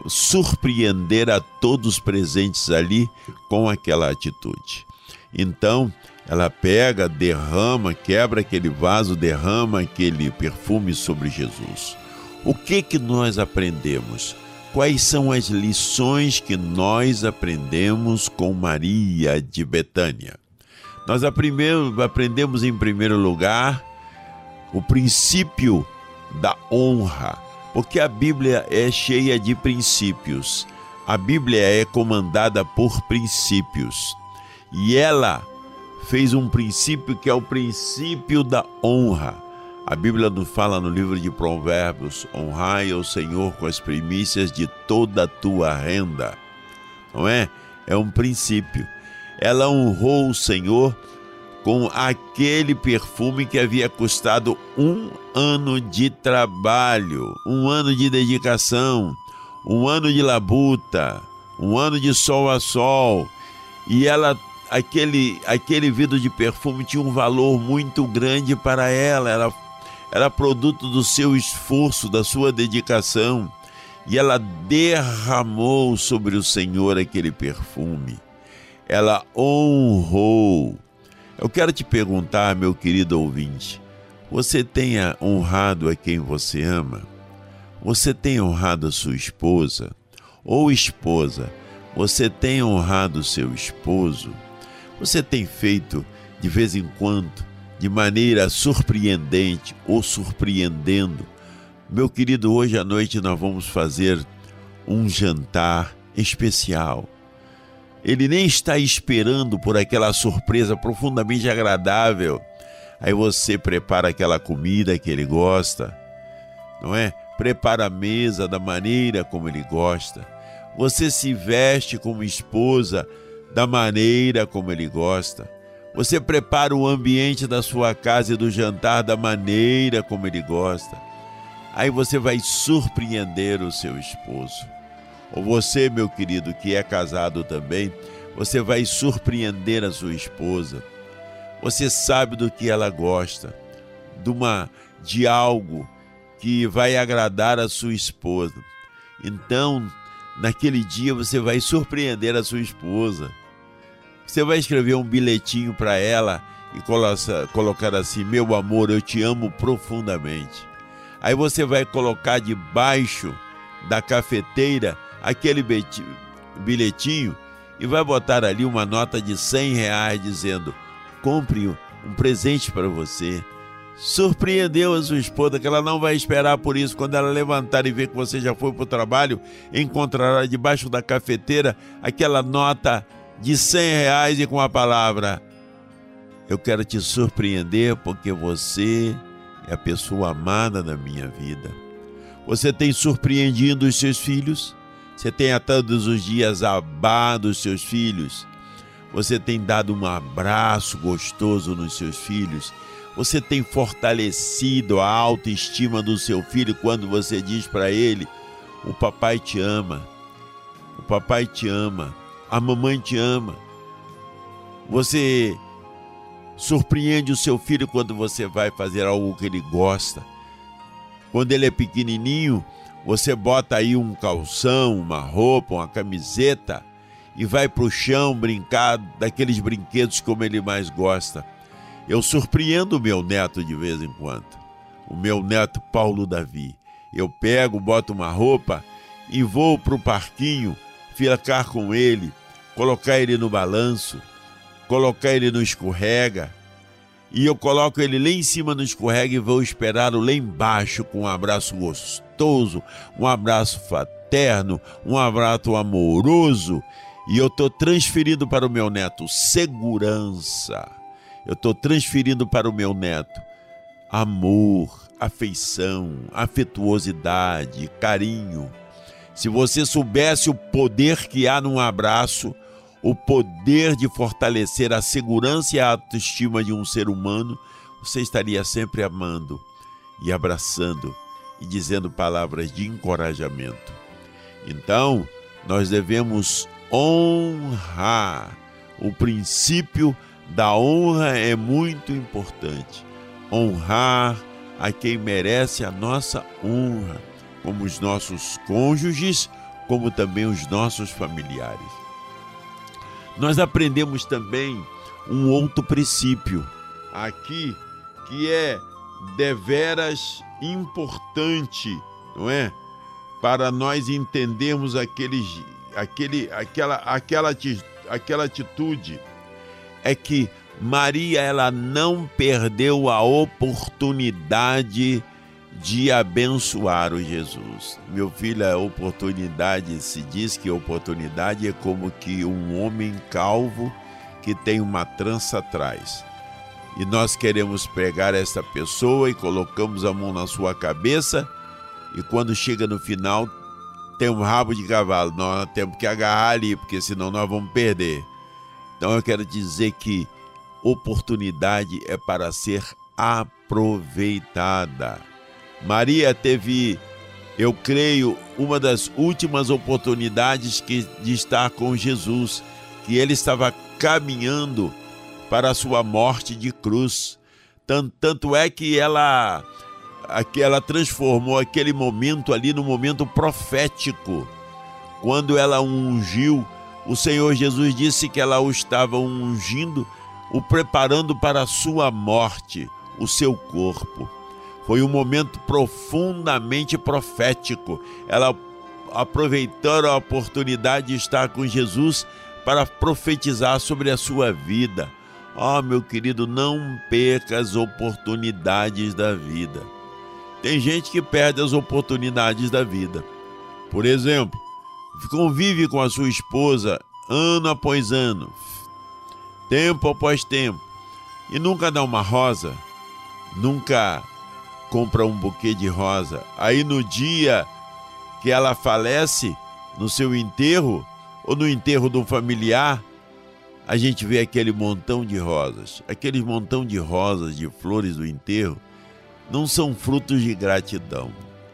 surpreender 0.08 1.30
a 1.30 1.39
todos 1.39 2.00
presentes 2.00 2.71
ali 2.71 3.10
com 3.50 3.69
aquela 3.69 4.10
atitude. 4.10 4.86
Então, 5.34 5.93
ela 6.28 6.50
pega, 6.50 7.08
derrama, 7.08 7.94
quebra 7.94 8.42
aquele 8.42 8.70
vaso, 8.70 9.16
derrama 9.16 9.82
aquele 9.82 10.32
perfume 10.32 10.94
sobre 10.94 11.30
Jesus. 11.30 11.96
O 12.44 12.54
que 12.54 12.82
que 12.82 12.98
nós 12.98 13.38
aprendemos? 13.38 14.36
Quais 14.74 15.04
são 15.04 15.32
as 15.32 15.46
lições 15.46 16.40
que 16.40 16.58
nós 16.58 17.24
aprendemos 17.24 18.28
com 18.28 18.54
Maria 18.54 19.42
de 19.42 19.64
Betânia? 19.64 20.38
Nós 21.08 21.24
aprendemos 21.24 22.64
em 22.64 22.76
primeiro 22.76 23.16
lugar 23.16 23.84
o 24.74 24.82
princípio 24.82 25.88
da 26.42 26.56
honra, 26.72 27.38
porque 27.74 28.00
a 28.00 28.08
Bíblia 28.08 28.66
é 28.70 28.90
cheia 28.90 29.40
de 29.40 29.54
princípios. 29.54 30.68
A 31.08 31.18
Bíblia 31.18 31.62
é 31.62 31.86
comandada 31.86 32.66
por 32.66 33.00
princípios. 33.04 34.16
E 34.74 34.98
ela 34.98 35.42
fez 36.06 36.34
um 36.34 36.48
princípio 36.48 37.15
que 37.15 37.30
é 37.30 37.34
o 37.34 37.41
princípio 37.41 38.44
da 38.44 38.63
honra. 38.84 39.36
A 39.86 39.96
Bíblia 39.96 40.30
nos 40.30 40.48
fala 40.48 40.80
no 40.80 40.89
livro 40.89 41.20
de 41.20 41.30
Provérbios: 41.30 42.28
honrai 42.34 42.94
o 42.94 43.04
Senhor 43.04 43.54
com 43.54 43.65
as 43.65 43.80
primícias 43.80 44.52
de 44.52 44.68
toda 44.88 45.24
a 45.24 45.28
tua 45.28 45.74
renda. 45.76 46.38
Não 47.13 47.28
é? 47.28 47.50
É 47.88 47.96
um 47.96 48.10
princípio. 48.10 48.88
Ela 49.39 49.70
honrou 49.70 50.30
o 50.30 50.34
Senhor 50.34 50.96
com 51.63 51.89
aquele 51.94 52.76
perfume 52.76 53.46
que 53.46 53.58
havia 53.58 53.89
custado 53.89 54.58
um 54.78 55.10
ano 55.34 55.82
de 55.82 56.10
trabalho, 56.10 57.34
um 57.46 57.68
ano 57.68 57.96
de 57.96 58.10
dedicação, 58.10 59.15
um 59.65 59.88
ano 59.88 60.12
de 60.13 60.22
labuta, 60.22 61.22
um 61.60 61.78
ano 61.78 62.00
de 62.00 62.13
sol 62.13 62.50
a 62.50 62.60
sol. 62.60 63.28
E 63.88 64.08
ela 64.08 64.38
aquele, 64.69 65.39
aquele 65.45 65.91
vidro 65.91 66.19
de 66.19 66.30
perfume 66.30 66.84
tinha 66.84 67.01
um 67.01 67.12
valor 67.12 67.60
muito 67.60 68.06
grande 68.06 68.56
para 68.56 68.89
ela, 68.89 69.30
era, 69.30 69.54
era 70.12 70.30
produto 70.30 70.89
do 70.89 71.04
seu 71.04 71.36
esforço, 71.36 72.10
da 72.10 72.23
sua 72.23 72.51
dedicação, 72.51 73.51
e 74.08 74.17
ela 74.17 74.38
derramou 74.38 75.97
sobre 75.97 76.36
o 76.36 76.43
Senhor 76.43 76.97
aquele 76.97 77.32
perfume. 77.32 78.17
Ela 78.88 79.23
honrou. 79.36 80.78
Eu 81.38 81.49
quero 81.49 81.71
te 81.71 81.84
perguntar, 81.84 82.56
meu 82.56 82.73
querido 82.73 83.19
ouvinte, 83.19 83.82
você 84.32 84.63
tenha 84.63 85.17
honrado 85.21 85.89
a 85.89 85.95
quem 85.95 86.19
você 86.19 86.62
ama? 86.62 87.01
Você 87.84 88.13
tem 88.13 88.39
honrado 88.39 88.88
a 88.88 88.91
sua 88.91 89.15
esposa? 89.15 89.91
Ou 90.43 90.71
esposa, 90.71 91.51
você 91.95 92.30
tem 92.30 92.62
honrado 92.62 93.23
seu 93.23 93.54
esposo? 93.54 94.32
Você 95.00 95.22
tem 95.22 95.46
feito 95.46 96.06
de 96.40 96.48
vez 96.48 96.76
em 96.76 96.88
quando, 96.98 97.46
de 97.78 97.90
maneira 97.90 98.50
surpreendente 98.50 99.76
ou 99.86 100.02
surpreendendo? 100.02 101.26
Meu 101.90 102.10
querido, 102.10 102.54
hoje 102.54 102.78
à 102.78 102.84
noite 102.84 103.20
nós 103.20 103.40
vamos 103.40 103.68
fazer 103.68 104.26
um 104.88 105.10
jantar 105.10 105.94
especial. 106.16 107.10
Ele 108.04 108.28
nem 108.28 108.46
está 108.46 108.78
esperando 108.78 109.60
por 109.60 109.76
aquela 109.76 110.14
surpresa 110.14 110.78
profundamente 110.78 111.50
agradável. 111.50 112.40
Aí 113.02 113.14
você 113.14 113.58
prepara 113.58 114.10
aquela 114.10 114.40
comida 114.40 114.98
que 114.98 115.10
ele 115.12 115.26
gosta, 115.26 115.96
não 116.82 116.96
é? 116.96 117.12
Prepara 117.38 117.86
a 117.86 117.90
mesa 117.90 118.48
da 118.48 118.60
maneira 118.60 119.24
como 119.26 119.50
ele 119.50 119.64
gosta. 119.64 120.26
Você 120.78 121.12
se 121.12 121.34
veste 121.34 121.98
como 121.98 122.24
esposa 122.24 123.06
da 123.56 123.65
maneira 123.65 124.46
como 124.46 124.70
ele 124.70 124.86
gosta. 124.86 125.50
Você 125.96 126.20
prepara 126.20 126.76
o 126.76 126.86
ambiente 126.86 127.48
da 127.48 127.63
sua 127.63 127.96
casa 127.96 128.34
e 128.34 128.38
do 128.38 128.52
jantar 128.52 129.02
da 129.02 129.15
maneira 129.15 130.04
como 130.04 130.28
ele 130.28 130.41
gosta. 130.41 131.02
Aí 131.74 131.89
você 131.89 132.20
vai 132.20 132.38
surpreender 132.38 133.62
o 133.62 133.72
seu 133.72 133.98
esposo. 133.98 134.68
Ou 135.32 135.41
você, 135.41 135.89
meu 135.89 136.10
querido, 136.10 136.54
que 136.54 136.76
é 136.76 136.84
casado 136.84 137.46
também, 137.46 137.94
você 138.36 138.60
vai 138.60 138.84
surpreender 138.84 139.86
a 139.86 139.91
sua 139.91 140.13
esposa. 140.13 140.84
Você 141.63 141.89
sabe 141.89 142.36
do 142.36 142.52
que 142.52 142.70
ela 142.70 142.89
gosta, 142.89 143.56
de 144.22 144.30
uma 144.30 144.70
de 145.02 145.26
algo 145.26 145.88
que 146.39 146.68
vai 146.68 146.98
agradar 146.98 147.58
a 147.58 147.70
sua 147.70 147.94
esposa. 147.94 148.56
Então, 149.24 149.89
naquele 150.41 150.84
dia 150.84 151.13
você 151.13 151.39
vai 151.39 151.62
surpreender 151.62 152.36
a 152.36 152.44
sua 152.44 152.60
esposa. 152.60 153.32
Você 154.26 154.44
vai 154.44 154.58
escrever 154.58 154.96
um 154.96 155.04
bilhetinho 155.04 155.74
para 155.74 155.98
ela 155.98 156.42
e 156.74 156.82
colocar 157.52 157.96
assim: 157.96 158.24
Meu 158.24 158.54
amor, 158.56 158.90
eu 158.90 159.02
te 159.02 159.22
amo 159.22 159.52
profundamente. 159.52 160.68
Aí 161.22 161.34
você 161.34 161.66
vai 161.66 161.86
colocar 161.86 162.40
debaixo 162.40 163.34
da 163.88 164.02
cafeteira 164.02 164.98
aquele 165.22 165.64
bilhetinho 166.58 167.36
e 167.80 167.86
vai 167.86 168.04
botar 168.04 168.44
ali 168.44 168.66
uma 168.66 168.86
nota 168.86 169.22
de 169.22 169.38
100 169.38 169.74
reais 169.74 170.22
dizendo: 170.22 170.74
Compre 171.22 171.68
um 171.68 172.14
presente 172.16 172.72
para 172.72 172.88
você. 172.88 173.44
Surpreendeu 173.98 174.94
a 174.94 175.02
sua 175.02 175.18
esposa, 175.18 175.58
que 175.58 175.66
ela 175.66 175.82
não 175.82 176.02
vai 176.02 176.16
esperar 176.16 176.58
por 176.58 176.76
isso. 176.76 176.98
Quando 176.98 177.16
ela 177.16 177.30
levantar 177.30 177.86
e 177.86 177.92
ver 177.92 178.10
que 178.10 178.16
você 178.16 178.42
já 178.42 178.54
foi 178.54 178.74
para 178.74 178.84
o 178.84 178.86
trabalho, 178.86 179.40
encontrará 179.74 180.46
debaixo 180.46 180.90
da 180.90 181.02
cafeteira 181.02 181.78
aquela 182.04 182.44
nota 182.44 183.06
de 183.41 183.58
100 183.58 183.93
reais 183.93 184.39
e 184.39 184.48
com 184.48 184.60
a 184.60 184.69
palavra: 184.69 185.41
Eu 186.48 186.58
quero 186.58 186.84
te 186.84 187.00
surpreender 187.00 187.95
porque 187.98 188.32
você 188.32 189.15
é 189.67 189.74
a 189.74 189.78
pessoa 189.78 190.32
amada 190.32 190.82
da 190.82 190.95
minha 190.95 191.28
vida. 191.28 191.71
Você 192.48 192.71
tem 192.71 192.93
surpreendido 192.93 193.86
os 193.86 193.95
seus 193.95 194.17
filhos? 194.17 194.76
Você 195.15 195.32
tem 195.32 195.54
a 195.54 195.60
todos 195.60 196.08
os 196.08 196.24
dias 196.24 196.62
abado 196.62 197.45
os 197.45 197.58
seus 197.58 197.84
filhos? 197.84 198.45
Você 199.13 199.39
tem 199.39 199.63
dado 199.63 199.93
um 199.95 200.06
abraço 200.06 200.98
gostoso 200.98 201.76
nos 201.76 201.98
seus 201.98 202.17
filhos? 202.17 202.74
Você 203.15 203.39
tem 203.39 203.63
fortalecido 203.63 205.00
a 205.00 205.08
autoestima 205.08 206.02
do 206.02 206.17
seu 206.17 206.43
filho 206.43 206.76
quando 206.76 207.08
você 207.08 207.41
diz 207.41 207.65
para 207.65 207.89
ele: 207.89 208.28
O 208.84 208.93
papai 208.93 209.39
te 209.39 209.60
ama, 209.60 210.06
o 211.00 211.02
papai 211.02 211.48
te 211.48 211.67
ama 211.67 212.13
a 212.50 212.60
mamãe 212.60 213.00
te 213.00 213.18
ama. 213.18 213.56
Você 214.90 215.58
surpreende 216.56 217.32
o 217.32 217.36
seu 217.36 217.58
filho 217.58 217.88
quando 217.88 218.16
você 218.16 218.48
vai 218.48 218.72
fazer 218.72 219.06
algo 219.06 219.36
que 219.36 219.46
ele 219.46 219.62
gosta. 219.62 220.24
Quando 221.32 221.52
ele 221.52 221.66
é 221.66 221.72
pequenininho, 221.72 222.64
você 223.06 223.36
bota 223.36 223.76
aí 223.76 223.96
um 223.96 224.14
calção, 224.16 224.98
uma 225.00 225.20
roupa, 225.20 225.76
uma 225.76 225.88
camiseta 225.88 226.84
e 227.36 227.46
vai 227.46 227.68
para 227.68 227.84
o 227.84 227.92
chão 227.92 228.34
brincar 228.34 228.98
daqueles 229.20 229.60
brinquedos 229.60 230.22
como 230.22 230.44
ele 230.44 230.62
mais 230.62 230.90
gosta. 230.90 231.46
Eu 232.08 232.22
surpreendo 232.22 232.98
o 232.98 233.00
meu 233.00 233.22
neto 233.22 233.64
de 233.64 233.76
vez 233.76 234.02
em 234.02 234.12
quando, 234.14 234.46
o 235.08 235.16
meu 235.16 235.44
neto 235.44 235.82
Paulo 235.92 236.26
Davi. 236.26 236.76
Eu 237.14 237.28
pego, 237.28 237.80
boto 237.80 238.14
uma 238.14 238.30
roupa 238.32 238.84
e 239.30 239.44
vou 239.44 239.78
para 239.78 239.96
o 239.96 240.00
parquinho 240.00 240.76
ficar 241.15 241.65
com 241.65 241.95
ele, 241.95 242.32
colocar 242.75 243.19
ele 243.19 243.38
no 243.38 243.49
balanço, 243.49 244.21
colocar 244.88 245.32
ele 245.32 245.49
no 245.49 245.62
escorrega, 245.62 246.54
e 247.32 247.45
eu 247.45 247.56
coloco 247.56 247.99
ele 247.99 248.19
lá 248.19 248.30
em 248.30 248.43
cima 248.43 248.75
no 248.75 248.84
escorrega 248.84 249.36
e 249.36 249.39
vou 249.39 249.62
esperá-lo 249.62 250.19
lá 250.21 250.32
embaixo 250.32 251.04
com 251.04 251.21
um 251.21 251.28
abraço 251.28 251.75
gostoso, 251.75 252.84
um 253.17 253.25
abraço 253.25 253.80
fraterno, 253.88 254.80
um 255.06 255.17
abraço 255.17 255.75
amoroso, 255.75 256.82
e 257.28 257.38
eu 257.38 257.47
estou 257.47 257.69
transferindo 257.69 258.47
para 258.47 258.67
o 258.67 258.69
meu 258.69 258.89
neto 258.89 259.28
segurança. 259.28 260.88
Eu 261.45 261.54
estou 261.54 261.73
transferindo 261.73 262.45
para 262.47 262.69
o 262.69 262.73
meu 262.73 262.93
neto 262.93 263.41
amor, 264.12 265.08
afeição, 265.19 266.19
afetuosidade, 266.32 267.89
carinho 267.99 268.71
se 269.36 269.50
você 269.50 269.86
soubesse 269.86 270.50
o 270.50 270.54
poder 270.56 271.28
que 271.28 271.48
há 271.48 271.60
num 271.60 271.80
abraço, 271.80 272.56
o 273.04 273.13
poder 273.13 273.95
de 273.95 274.08
fortalecer 274.10 274.91
a 274.91 275.02
segurança 275.02 275.76
e 275.76 275.80
a 275.80 275.91
autoestima 275.91 276.63
de 276.63 276.74
um 276.74 276.84
ser 276.84 277.10
humano, 277.10 277.60
você 278.02 278.21
estaria 278.21 278.63
sempre 278.63 279.04
amando 279.04 279.60
e 280.24 280.32
abraçando 280.32 281.13
e 281.60 281.65
dizendo 281.65 282.10
palavras 282.10 282.71
de 282.71 282.88
encorajamento. 282.88 283.93
Então, 284.65 285.28
nós 285.67 285.89
devemos 285.89 286.67
honrar 286.91 288.58
o 289.00 289.12
princípio 289.12 290.15
da 290.50 290.76
honra 290.76 291.38
é 291.38 291.56
muito 291.56 292.12
importante. 292.12 293.06
Honrar 293.52 294.38
a 294.80 294.91
quem 294.91 295.17
merece 295.17 295.84
a 295.84 295.91
nossa 295.91 296.45
honra, 296.63 297.21
como 297.65 297.84
os 297.84 297.99
nossos 297.99 298.60
cônjuges, 298.67 299.49
como 299.88 300.12
também 300.12 300.45
os 300.45 300.67
nossos 300.67 301.10
familiares. 301.10 301.91
Nós 303.38 303.58
aprendemos 303.58 304.23
também 304.23 304.86
um 305.28 305.49
outro 305.49 305.84
princípio 305.84 306.65
aqui 307.12 307.75
que 308.28 308.51
é 308.51 308.80
deveras 309.36 310.43
importante, 310.62 311.89
não 312.36 312.49
é? 312.49 312.71
Para 313.41 313.71
nós 313.71 314.10
entendermos 314.10 314.95
aquele, 314.95 315.43
aquele, 315.95 316.49
aquela, 316.51 316.95
aquela, 316.97 317.58
aquela 318.10 318.43
atitude 318.45 319.19
é 320.04 320.13
que 320.15 320.49
Maria 320.80 321.41
ela 321.41 321.71
não 321.71 322.30
perdeu 322.38 323.10
a 323.10 323.21
oportunidade 323.21 324.89
de 324.89 325.23
abençoar 326.12 327.14
o 327.14 327.22
Jesus. 327.22 328.00
Meu 328.10 328.30
filho, 328.30 328.66
a 328.66 328.78
oportunidade 328.78 330.02
se 330.02 330.22
diz 330.22 330.58
que 330.58 330.70
oportunidade 330.70 331.68
é 331.68 331.72
como 331.72 332.10
que 332.12 332.44
um 332.46 332.82
homem 332.82 333.16
calvo 333.30 333.92
que 334.42 334.56
tem 334.56 334.82
uma 334.82 335.06
trança 335.06 335.60
atrás. 335.60 336.24
E 336.98 337.06
nós 337.06 337.36
queremos 337.36 337.86
pegar 337.88 338.34
essa 338.34 338.64
pessoa 338.64 339.30
e 339.30 339.34
colocamos 339.34 340.06
a 340.06 340.14
mão 340.14 340.32
na 340.32 340.48
sua 340.48 340.74
cabeça 340.74 341.48
e 342.16 342.24
quando 342.24 342.56
chega 342.56 342.88
no 342.88 342.98
final 342.98 343.50
tem 344.18 344.30
um 344.30 344.42
rabo 344.42 344.74
de 344.74 344.88
cavalo. 344.88 345.32
Nós 345.32 345.68
temos 345.74 345.98
que 345.98 346.08
agarrar 346.08 346.52
ali, 346.52 346.76
porque 346.76 347.02
senão 347.02 347.30
nós 347.30 347.50
vamos 347.50 347.72
perder. 347.72 348.24
Então 348.98 349.14
eu 349.14 349.22
quero 349.22 349.46
dizer 349.46 349.92
que 349.92 350.26
oportunidade 350.82 352.00
é 352.08 352.16
para 352.16 352.52
ser 352.52 352.82
aproveitada. 353.18 353.96
Maria 355.82 356.34
teve, 356.34 357.00
eu 357.58 357.74
creio, 357.74 358.38
uma 358.58 358.80
das 358.80 359.12
últimas 359.18 359.70
oportunidades 359.70 360.80
que, 360.80 361.08
de 361.22 361.34
estar 361.34 361.70
com 361.70 361.96
Jesus, 361.96 362.64
que 363.06 363.18
ele 363.18 363.34
estava 363.34 363.74
caminhando 364.00 364.94
para 365.50 365.70
a 365.70 365.76
sua 365.76 366.04
morte 366.04 366.56
de 366.56 366.72
cruz. 366.72 367.38
Tanto, 367.86 368.12
tanto 368.20 368.56
é 368.56 368.70
que 368.70 368.98
ela, 368.98 369.64
que 370.52 370.62
ela 370.62 370.82
transformou 370.82 371.60
aquele 371.60 371.94
momento 371.94 372.54
ali 372.54 372.74
no 372.74 372.84
momento 372.84 373.26
profético, 373.26 374.48
quando 375.22 375.58
ela 375.58 375.82
ungiu. 375.82 376.66
O 377.06 377.16
Senhor 377.16 377.54
Jesus 377.54 377.94
disse 377.94 378.28
que 378.28 378.42
ela 378.42 378.60
o 378.60 378.72
estava 378.72 379.18
ungindo, 379.18 380.08
o 380.52 380.62
preparando 380.62 381.36
para 381.36 381.62
a 381.62 381.68
sua 381.68 382.10
morte, 382.10 382.90
o 383.20 383.28
seu 383.28 383.54
corpo. 383.54 384.35
Foi 384.86 385.02
um 385.02 385.08
momento 385.08 385.60
profundamente 385.62 386.98
profético. 386.98 388.02
Ela 388.28 388.56
aproveitou 389.12 390.06
a 390.06 390.17
oportunidade 390.17 391.08
de 391.08 391.15
estar 391.15 391.50
com 391.50 391.65
Jesus 391.65 392.26
para 392.63 392.86
profetizar 392.86 393.80
sobre 393.80 394.12
a 394.12 394.17
sua 394.17 394.52
vida. 394.52 395.10
Oh, 395.56 395.82
meu 395.82 396.02
querido, 396.02 396.45
não 396.45 397.00
perca 397.10 397.58
as 397.58 397.76
oportunidades 397.76 399.13
da 399.13 399.34
vida. 399.34 399.82
Tem 400.62 400.80
gente 400.80 401.12
que 401.12 401.21
perde 401.21 401.62
as 401.62 401.74
oportunidades 401.74 402.69
da 402.69 402.84
vida. 402.84 403.24
Por 403.89 404.06
exemplo, 404.06 404.60
convive 405.30 405.88
com 405.88 406.02
a 406.02 406.10
sua 406.10 406.28
esposa 406.28 407.00
ano 407.30 407.69
após 407.69 408.12
ano, 408.12 408.52
tempo 409.69 410.10
após 410.10 410.43
tempo, 410.43 410.80
e 411.50 411.58
nunca 411.58 411.89
dá 411.89 412.04
uma 412.04 412.21
rosa, 412.21 412.74
nunca 413.56 414.24
compra 414.89 415.26
um 415.26 415.36
buquê 415.36 415.74
de 415.74 415.88
rosa. 415.88 416.43
Aí 416.58 416.84
no 416.84 417.04
dia 417.04 417.65
que 418.41 418.52
ela 418.52 418.76
falece, 418.76 419.56
no 419.98 420.10
seu 420.10 420.36
enterro, 420.36 421.06
ou 421.43 421.56
no 421.56 421.67
enterro 421.67 422.10
de 422.10 422.17
um 422.17 422.26
familiar, 422.26 423.02
a 423.88 423.98
gente 423.98 424.26
vê 424.26 424.39
aquele 424.39 424.71
montão 424.71 425.26
de 425.26 425.38
rosas. 425.38 426.02
Aqueles 426.08 426.41
montão 426.41 426.86
de 426.86 426.98
rosas, 426.98 427.56
de 427.56 427.69
flores 427.69 428.15
do 428.15 428.26
enterro, 428.26 428.78
não 429.50 429.67
são 429.67 429.93
frutos 429.93 430.41
de 430.41 430.56
gratidão. 430.56 431.32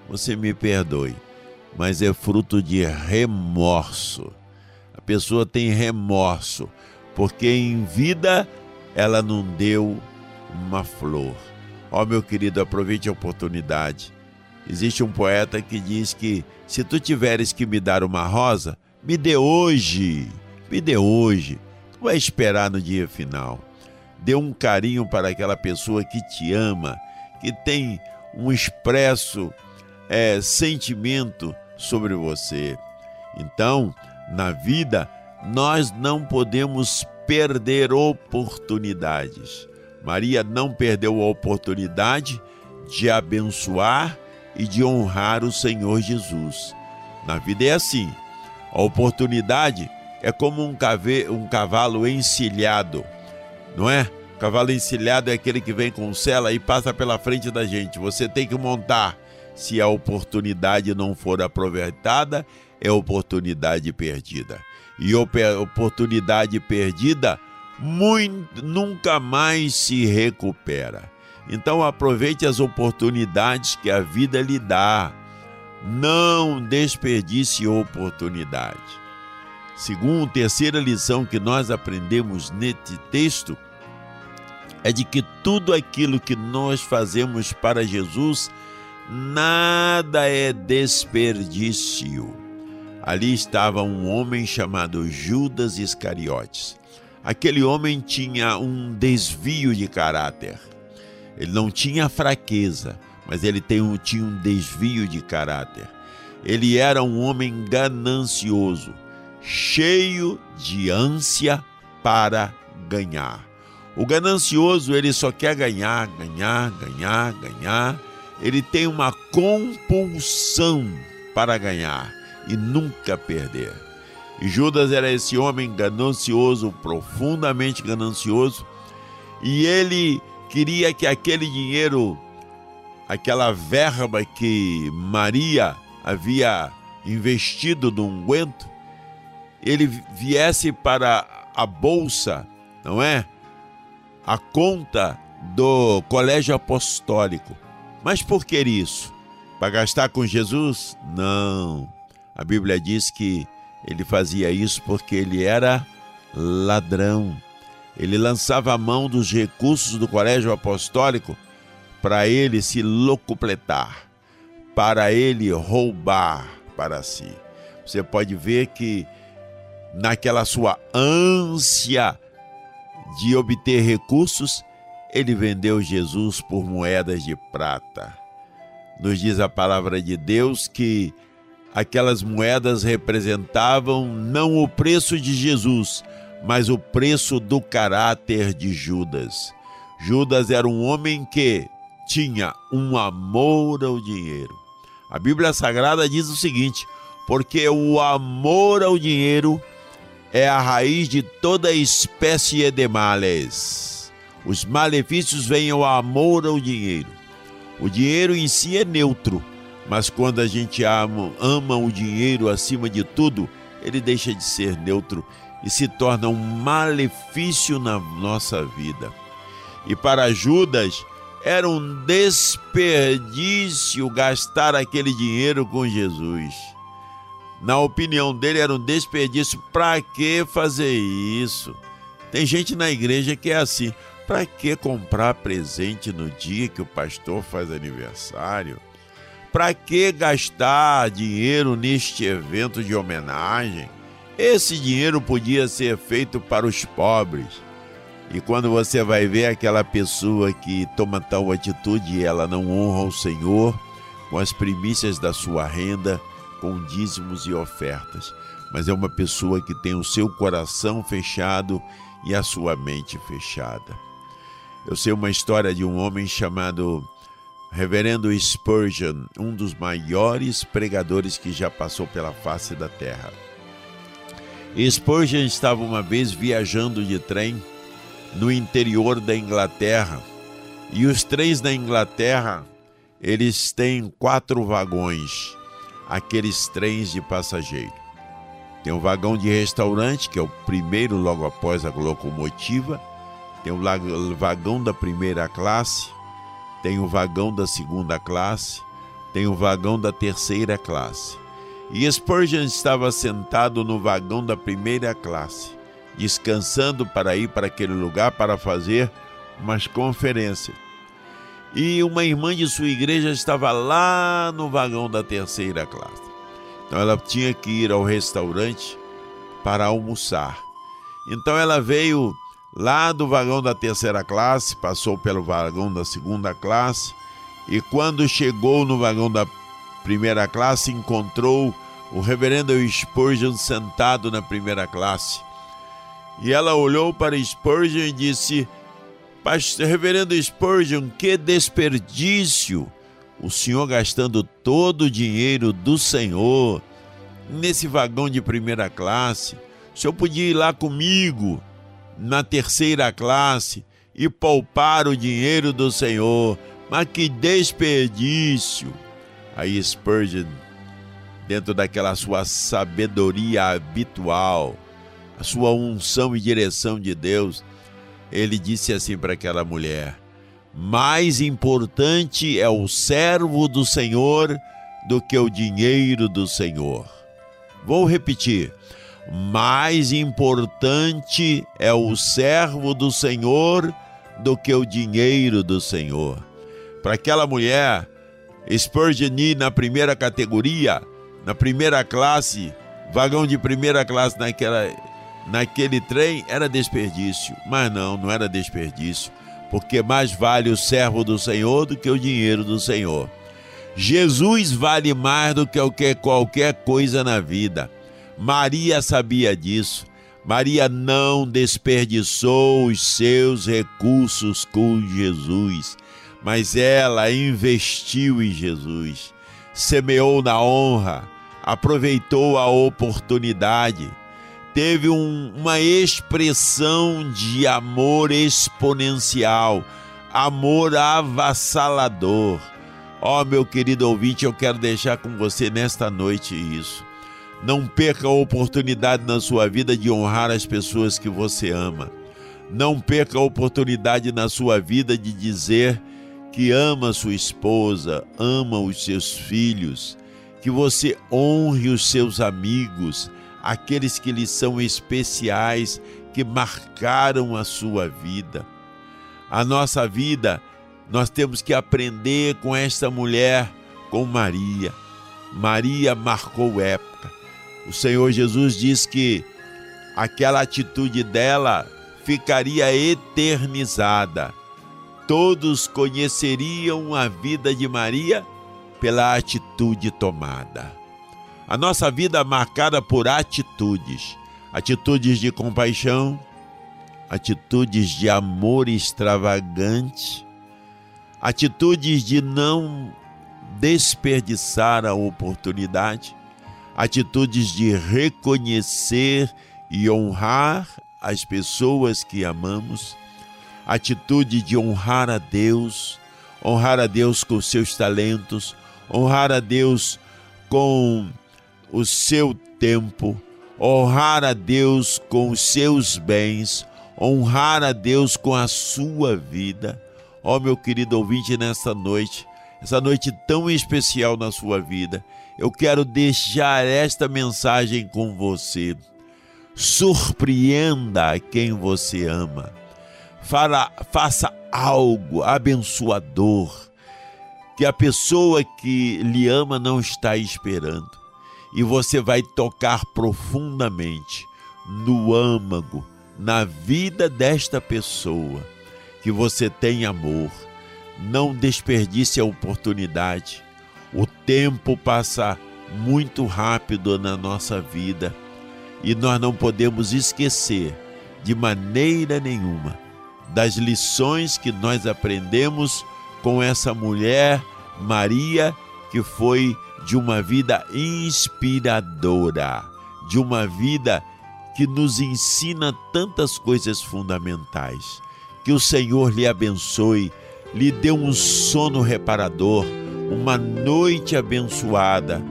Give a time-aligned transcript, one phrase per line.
[0.10, 1.16] Você me perdoe,
[1.78, 4.32] mas é fruto de remorso.
[4.94, 6.70] A pessoa tem remorso,
[7.16, 8.48] porque em vida
[8.94, 9.98] ela não deu
[10.54, 11.36] uma flor.
[11.92, 14.14] Ó oh, meu querido, aproveite a oportunidade.
[14.70, 19.18] Existe um poeta que diz que se tu tiveres que me dar uma rosa, me
[19.18, 20.32] dê hoje,
[20.70, 21.60] me dê hoje.
[21.92, 23.60] Tu vai esperar no dia final.
[24.20, 26.98] Dê um carinho para aquela pessoa que te ama,
[27.42, 28.00] que tem
[28.34, 29.52] um expresso
[30.08, 32.78] é, sentimento sobre você.
[33.38, 33.94] Então,
[34.32, 35.10] na vida,
[35.44, 39.68] nós não podemos perder oportunidades.
[40.04, 42.42] Maria não perdeu a oportunidade
[42.90, 44.18] de abençoar
[44.56, 46.76] e de honrar o Senhor Jesus.
[47.26, 48.12] Na vida é assim:
[48.72, 49.90] a oportunidade
[50.22, 53.04] é como um, cave, um cavalo encilhado,
[53.76, 54.10] não é?
[54.36, 58.00] O cavalo encilhado é aquele que vem com cela e passa pela frente da gente.
[58.00, 59.18] Você tem que montar.
[59.54, 62.46] Se a oportunidade não for aproveitada,
[62.80, 64.60] é oportunidade perdida.
[64.98, 67.40] E oportunidade perdida
[67.82, 71.12] muito, nunca mais se recupera.
[71.50, 75.12] Então aproveite as oportunidades que a vida lhe dá.
[75.84, 78.78] Não desperdice oportunidade.
[79.76, 83.58] Segundo, terceira lição que nós aprendemos neste texto
[84.84, 88.52] é de que tudo aquilo que nós fazemos para Jesus,
[89.10, 92.36] nada é desperdício.
[93.02, 96.81] Ali estava um homem chamado Judas Iscariotes.
[97.24, 100.60] Aquele homem tinha um desvio de caráter.
[101.38, 105.88] Ele não tinha fraqueza, mas ele um, tinha um desvio de caráter.
[106.44, 108.94] Ele era um homem ganancioso,
[109.42, 111.64] cheio de ânsia
[112.02, 112.54] para
[112.90, 113.46] ganhar.
[113.96, 118.00] O ganancioso, ele só quer ganhar, ganhar, ganhar, ganhar.
[118.42, 120.90] Ele tem uma compulsão
[121.36, 122.12] para ganhar
[122.48, 123.91] e nunca perder.
[124.42, 128.66] Judas era esse homem ganancioso, profundamente ganancioso,
[129.42, 132.18] e ele queria que aquele dinheiro,
[133.08, 136.72] aquela verba que Maria havia
[137.06, 138.68] investido no unguento,
[139.62, 141.26] ele viesse para
[141.56, 142.48] a bolsa,
[142.84, 143.26] não é?
[144.26, 145.20] A conta
[145.56, 147.56] do colégio apostólico.
[148.04, 149.14] Mas por que isso?
[149.60, 150.98] Para gastar com Jesus?
[151.16, 151.88] Não.
[152.36, 153.48] A Bíblia diz que
[153.86, 155.86] ele fazia isso porque ele era
[156.34, 157.36] ladrão.
[157.98, 161.36] Ele lançava a mão dos recursos do colégio apostólico
[162.02, 164.08] para ele se locupletar,
[164.74, 167.32] para ele roubar para si.
[167.86, 169.06] Você pode ver que
[169.94, 172.18] naquela sua ânsia
[173.20, 174.64] de obter recursos,
[175.14, 178.18] ele vendeu Jesus por moedas de prata.
[179.00, 181.14] Nos diz a palavra de Deus que
[181.74, 186.04] aquelas moedas representavam não o preço de Jesus,
[186.44, 189.54] mas o preço do caráter de Judas.
[190.00, 191.68] Judas era um homem que
[192.08, 194.54] tinha um amor ao dinheiro.
[195.10, 196.86] A Bíblia Sagrada diz o seguinte:
[197.28, 199.62] porque o amor ao dinheiro
[200.34, 204.12] é a raiz de toda espécie de males.
[204.46, 207.08] Os malefícios vêm ao amor ao dinheiro.
[207.80, 209.44] O dinheiro em si é neutro,
[209.92, 213.50] mas quando a gente ama, ama o dinheiro acima de tudo,
[213.84, 215.22] ele deixa de ser neutro
[215.66, 219.12] e se torna um malefício na nossa vida.
[219.86, 221.06] E para Judas,
[221.44, 226.56] era um desperdício gastar aquele dinheiro com Jesus.
[227.62, 229.62] Na opinião dele, era um desperdício.
[229.74, 231.76] Para que fazer isso?
[232.32, 233.94] Tem gente na igreja que é assim.
[234.26, 238.80] Para que comprar presente no dia que o pastor faz aniversário?
[239.52, 243.90] Para que gastar dinheiro neste evento de homenagem?
[244.38, 247.62] Esse dinheiro podia ser feito para os pobres.
[248.34, 253.10] E quando você vai ver aquela pessoa que toma tal atitude e ela não honra
[253.10, 253.78] o Senhor
[254.30, 256.20] com as primícias da sua renda,
[256.62, 258.34] com dízimos e ofertas,
[258.72, 261.82] mas é uma pessoa que tem o seu coração fechado
[262.24, 264.00] e a sua mente fechada.
[264.88, 267.06] Eu sei uma história de um homem chamado
[267.72, 273.32] Reverendo Spurgeon, um dos maiores pregadores que já passou pela face da terra.
[274.78, 277.62] Spurgeon estava uma vez viajando de trem
[278.36, 280.22] no interior da Inglaterra
[280.92, 282.66] e os trens da Inglaterra
[283.22, 285.56] eles têm quatro vagões
[286.12, 287.94] aqueles trens de passageiro.
[288.84, 293.00] Tem o vagão de restaurante, que é o primeiro logo após a locomotiva.
[293.64, 296.10] Tem o vagão da primeira classe.
[296.82, 298.82] Tem o vagão da segunda classe.
[299.34, 301.38] Tem o vagão da terceira classe.
[301.92, 305.72] E Spurgeon estava sentado no vagão da primeira classe,
[306.18, 309.12] descansando para ir para aquele lugar para fazer
[309.60, 310.76] umas conferências
[311.74, 316.22] e uma irmã de sua igreja estava lá no vagão da terceira classe.
[316.88, 318.98] Então ela tinha que ir ao restaurante
[319.64, 320.60] para almoçar.
[321.30, 322.36] Então ela veio
[322.74, 327.14] lá do vagão da terceira classe, passou pelo vagão da segunda classe
[327.68, 329.46] e quando chegou no vagão da
[330.04, 331.74] primeira classe encontrou
[332.12, 335.40] o reverendo Spurgeon sentado na primeira classe.
[336.42, 338.68] E ela olhou para Spurgeon e disse:
[339.78, 342.92] Reverendo Spurgeon, que desperdício!
[343.40, 346.82] O senhor gastando todo o dinheiro do senhor
[347.50, 349.56] nesse vagão de primeira classe.
[349.96, 351.62] O senhor podia ir lá comigo
[352.22, 356.58] na terceira classe e poupar o dinheiro do senhor.
[356.90, 358.94] Mas que desperdício!
[359.56, 360.46] Aí Spurgeon,
[361.48, 364.76] dentro daquela sua sabedoria habitual,
[365.40, 367.64] a sua unção e direção de Deus,
[368.32, 370.18] ele disse assim para aquela mulher:
[370.74, 374.56] Mais importante é o servo do Senhor
[375.10, 377.10] do que o dinheiro do Senhor.
[377.84, 378.72] Vou repetir:
[379.30, 383.94] mais importante é o servo do Senhor
[384.40, 386.38] do que o dinheiro do Senhor.
[387.04, 388.08] Para aquela mulher,
[388.70, 391.02] Spurgeon na primeira categoria,
[391.46, 392.74] na primeira classe,
[393.12, 394.90] vagão de primeira classe naquela
[395.48, 397.56] naquele trem era desperdício.
[397.66, 399.32] Mas não, não era desperdício,
[399.70, 403.30] porque mais vale o servo do Senhor do que o dinheiro do Senhor.
[403.96, 407.90] Jesus vale mais do que qualquer coisa na vida.
[408.42, 410.06] Maria sabia disso.
[410.44, 415.96] Maria não desperdiçou os seus recursos com Jesus,
[416.44, 419.32] mas ela investiu em Jesus,
[419.72, 421.30] semeou na honra,
[421.64, 424.12] aproveitou a oportunidade
[424.74, 429.84] teve um, uma expressão de amor exponencial,
[430.32, 432.60] amor avassalador.
[433.22, 437.06] Ó, oh, meu querido ouvinte, eu quero deixar com você nesta noite isso.
[437.64, 442.12] Não perca a oportunidade na sua vida de honrar as pessoas que você ama.
[442.72, 446.02] Não perca a oportunidade na sua vida de dizer
[446.52, 450.18] que ama sua esposa, ama os seus filhos,
[450.62, 453.30] que você honre os seus amigos,
[453.62, 456.02] aqueles que lhe são especiais,
[456.34, 458.66] que marcaram a sua vida.
[459.50, 460.62] A nossa vida,
[461.12, 463.72] nós temos que aprender com esta mulher,
[464.10, 464.92] com Maria.
[465.54, 467.41] Maria marcou época.
[467.92, 469.44] O Senhor Jesus diz que
[470.16, 471.86] aquela atitude dela
[472.24, 474.54] ficaria eternizada.
[475.28, 478.46] Todos conheceriam a vida de Maria
[479.02, 480.90] pela atitude tomada.
[481.68, 484.38] A nossa vida marcada por atitudes,
[484.72, 486.40] atitudes de compaixão,
[487.30, 490.48] atitudes de amor extravagante,
[491.42, 493.14] atitudes de não
[493.82, 496.40] desperdiçar a oportunidade,
[496.96, 499.54] atitudes de reconhecer
[499.90, 500.88] e honrar
[501.22, 503.16] as pessoas que amamos,
[503.86, 506.20] atitude de honrar a Deus,
[506.64, 508.76] honrar a Deus com seus talentos,
[509.14, 510.20] honrar a Deus
[510.70, 511.30] com
[511.92, 513.40] o seu tempo,
[513.80, 516.86] honrar a Deus com os seus bens,
[517.20, 520.02] honrar a Deus com a sua vida.
[520.44, 522.48] Ó oh, meu querido ouvinte, nesta noite,
[522.82, 525.24] essa noite tão especial na sua vida,
[525.58, 528.96] eu quero deixar esta mensagem com você.
[529.76, 532.72] Surpreenda quem você ama.
[533.42, 536.92] Fala, faça algo abençoador
[537.78, 541.10] que a pessoa que lhe ama não está esperando.
[541.74, 544.46] E você vai tocar profundamente
[544.88, 546.06] no âmago,
[546.38, 548.62] na vida desta pessoa.
[549.24, 550.52] Que você tem amor.
[551.18, 553.64] Não desperdice a oportunidade.
[554.14, 555.58] O tempo passa
[555.92, 558.36] muito rápido na nossa vida
[559.04, 560.96] e nós não podemos esquecer
[561.44, 562.98] de maneira nenhuma
[563.54, 566.06] das lições que nós aprendemos
[566.42, 567.62] com essa mulher,
[568.00, 568.74] Maria,
[569.12, 572.84] que foi de uma vida inspiradora,
[573.30, 574.24] de uma vida
[574.76, 578.22] que nos ensina tantas coisas fundamentais.
[578.64, 580.32] Que o Senhor lhe abençoe,
[580.74, 582.86] lhe dê um sono reparador,
[583.32, 585.42] uma noite abençoada.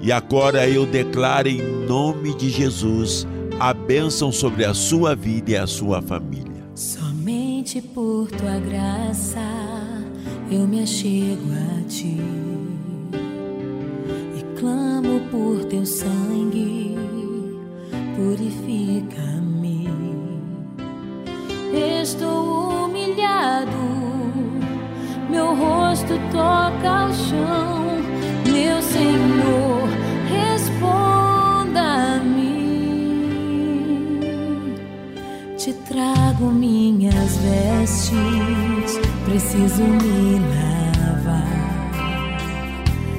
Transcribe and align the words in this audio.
E 0.00 0.10
agora 0.10 0.68
eu 0.68 0.84
declaro 0.84 1.48
em 1.48 1.62
nome 1.86 2.34
de 2.34 2.50
Jesus 2.50 3.26
a 3.58 3.72
bênção 3.72 4.32
sobre 4.32 4.64
a 4.64 4.74
sua 4.74 5.14
vida 5.14 5.50
e 5.52 5.56
a 5.56 5.66
sua 5.66 6.02
família. 6.02 6.64
Somente 6.74 7.80
por 7.80 8.30
tua 8.30 8.58
graça 8.58 9.38
eu 10.50 10.66
me 10.66 10.82
achego 10.82 11.52
a 11.52 11.88
ti 11.88 12.16
e 14.36 14.58
clamo 14.58 15.20
por 15.30 15.64
teu 15.66 15.86
sangue, 15.86 16.96
purifica-me. 18.16 19.88
Estou 22.02 22.86
humilhado, 22.86 23.70
meu 25.30 25.54
rosto 25.54 26.18
toca 26.32 27.06
o 27.06 27.12
chão, 27.14 28.02
meu 28.50 28.82
Senhor, 28.82 29.88
responda-me. 30.28 30.90
Te 35.56 35.72
trago 35.72 36.46
minhas 36.46 37.36
vestes, 37.36 38.98
preciso 39.24 39.84
me 39.84 40.40
lavar. 40.50 41.46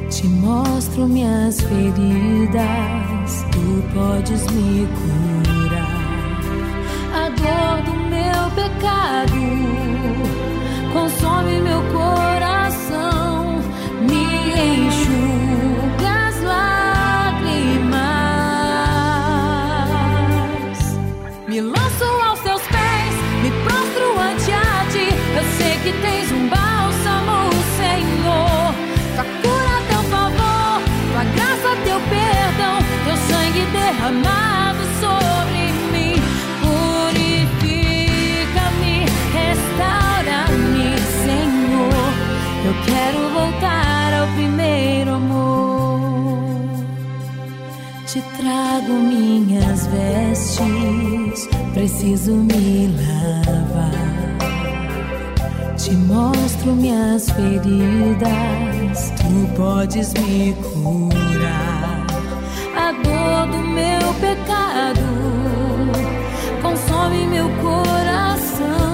Te 0.09 0.27
mostro 0.27 1.07
minhas 1.07 1.61
feridas, 1.61 3.45
tu 3.51 3.81
podes 3.93 4.45
me 4.51 4.85
curar. 4.97 6.01
A 7.13 7.29
dor 7.29 7.83
do 7.85 7.93
meu 8.09 8.51
pecado 8.55 10.40
meu 11.61 11.81
coração, 11.91 12.30
preciso 51.91 52.31
me 52.31 52.87
lavar. 52.87 53.91
Te 55.77 55.91
mostro 55.91 56.73
minhas 56.73 57.29
feridas, 57.31 59.11
tu 59.17 59.47
podes 59.55 60.13
me 60.13 60.53
curar. 60.53 62.05
A 62.77 62.91
dor 62.93 63.47
do 63.51 63.57
meu 63.67 64.13
pecado 64.21 65.01
consome 66.61 67.27
meu 67.27 67.49
coração, 67.61 68.90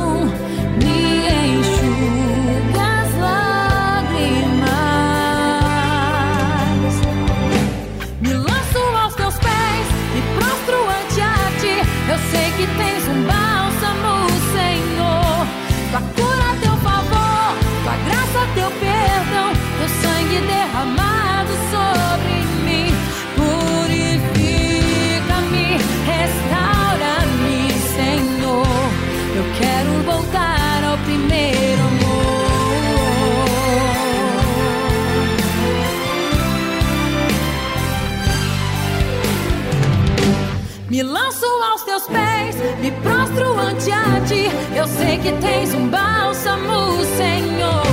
Me 40.98 41.04
lanço 41.04 41.46
aos 41.46 41.84
teus 41.84 42.08
pés, 42.08 42.56
me 42.80 42.90
prostro 43.04 43.56
ante 43.60 43.92
a 43.92 44.20
ti. 44.26 44.48
Eu 44.76 44.88
sei 44.88 45.20
que 45.20 45.32
tens 45.34 45.72
um 45.76 45.88
bálsamo, 45.90 47.06
Senhor. 47.16 47.87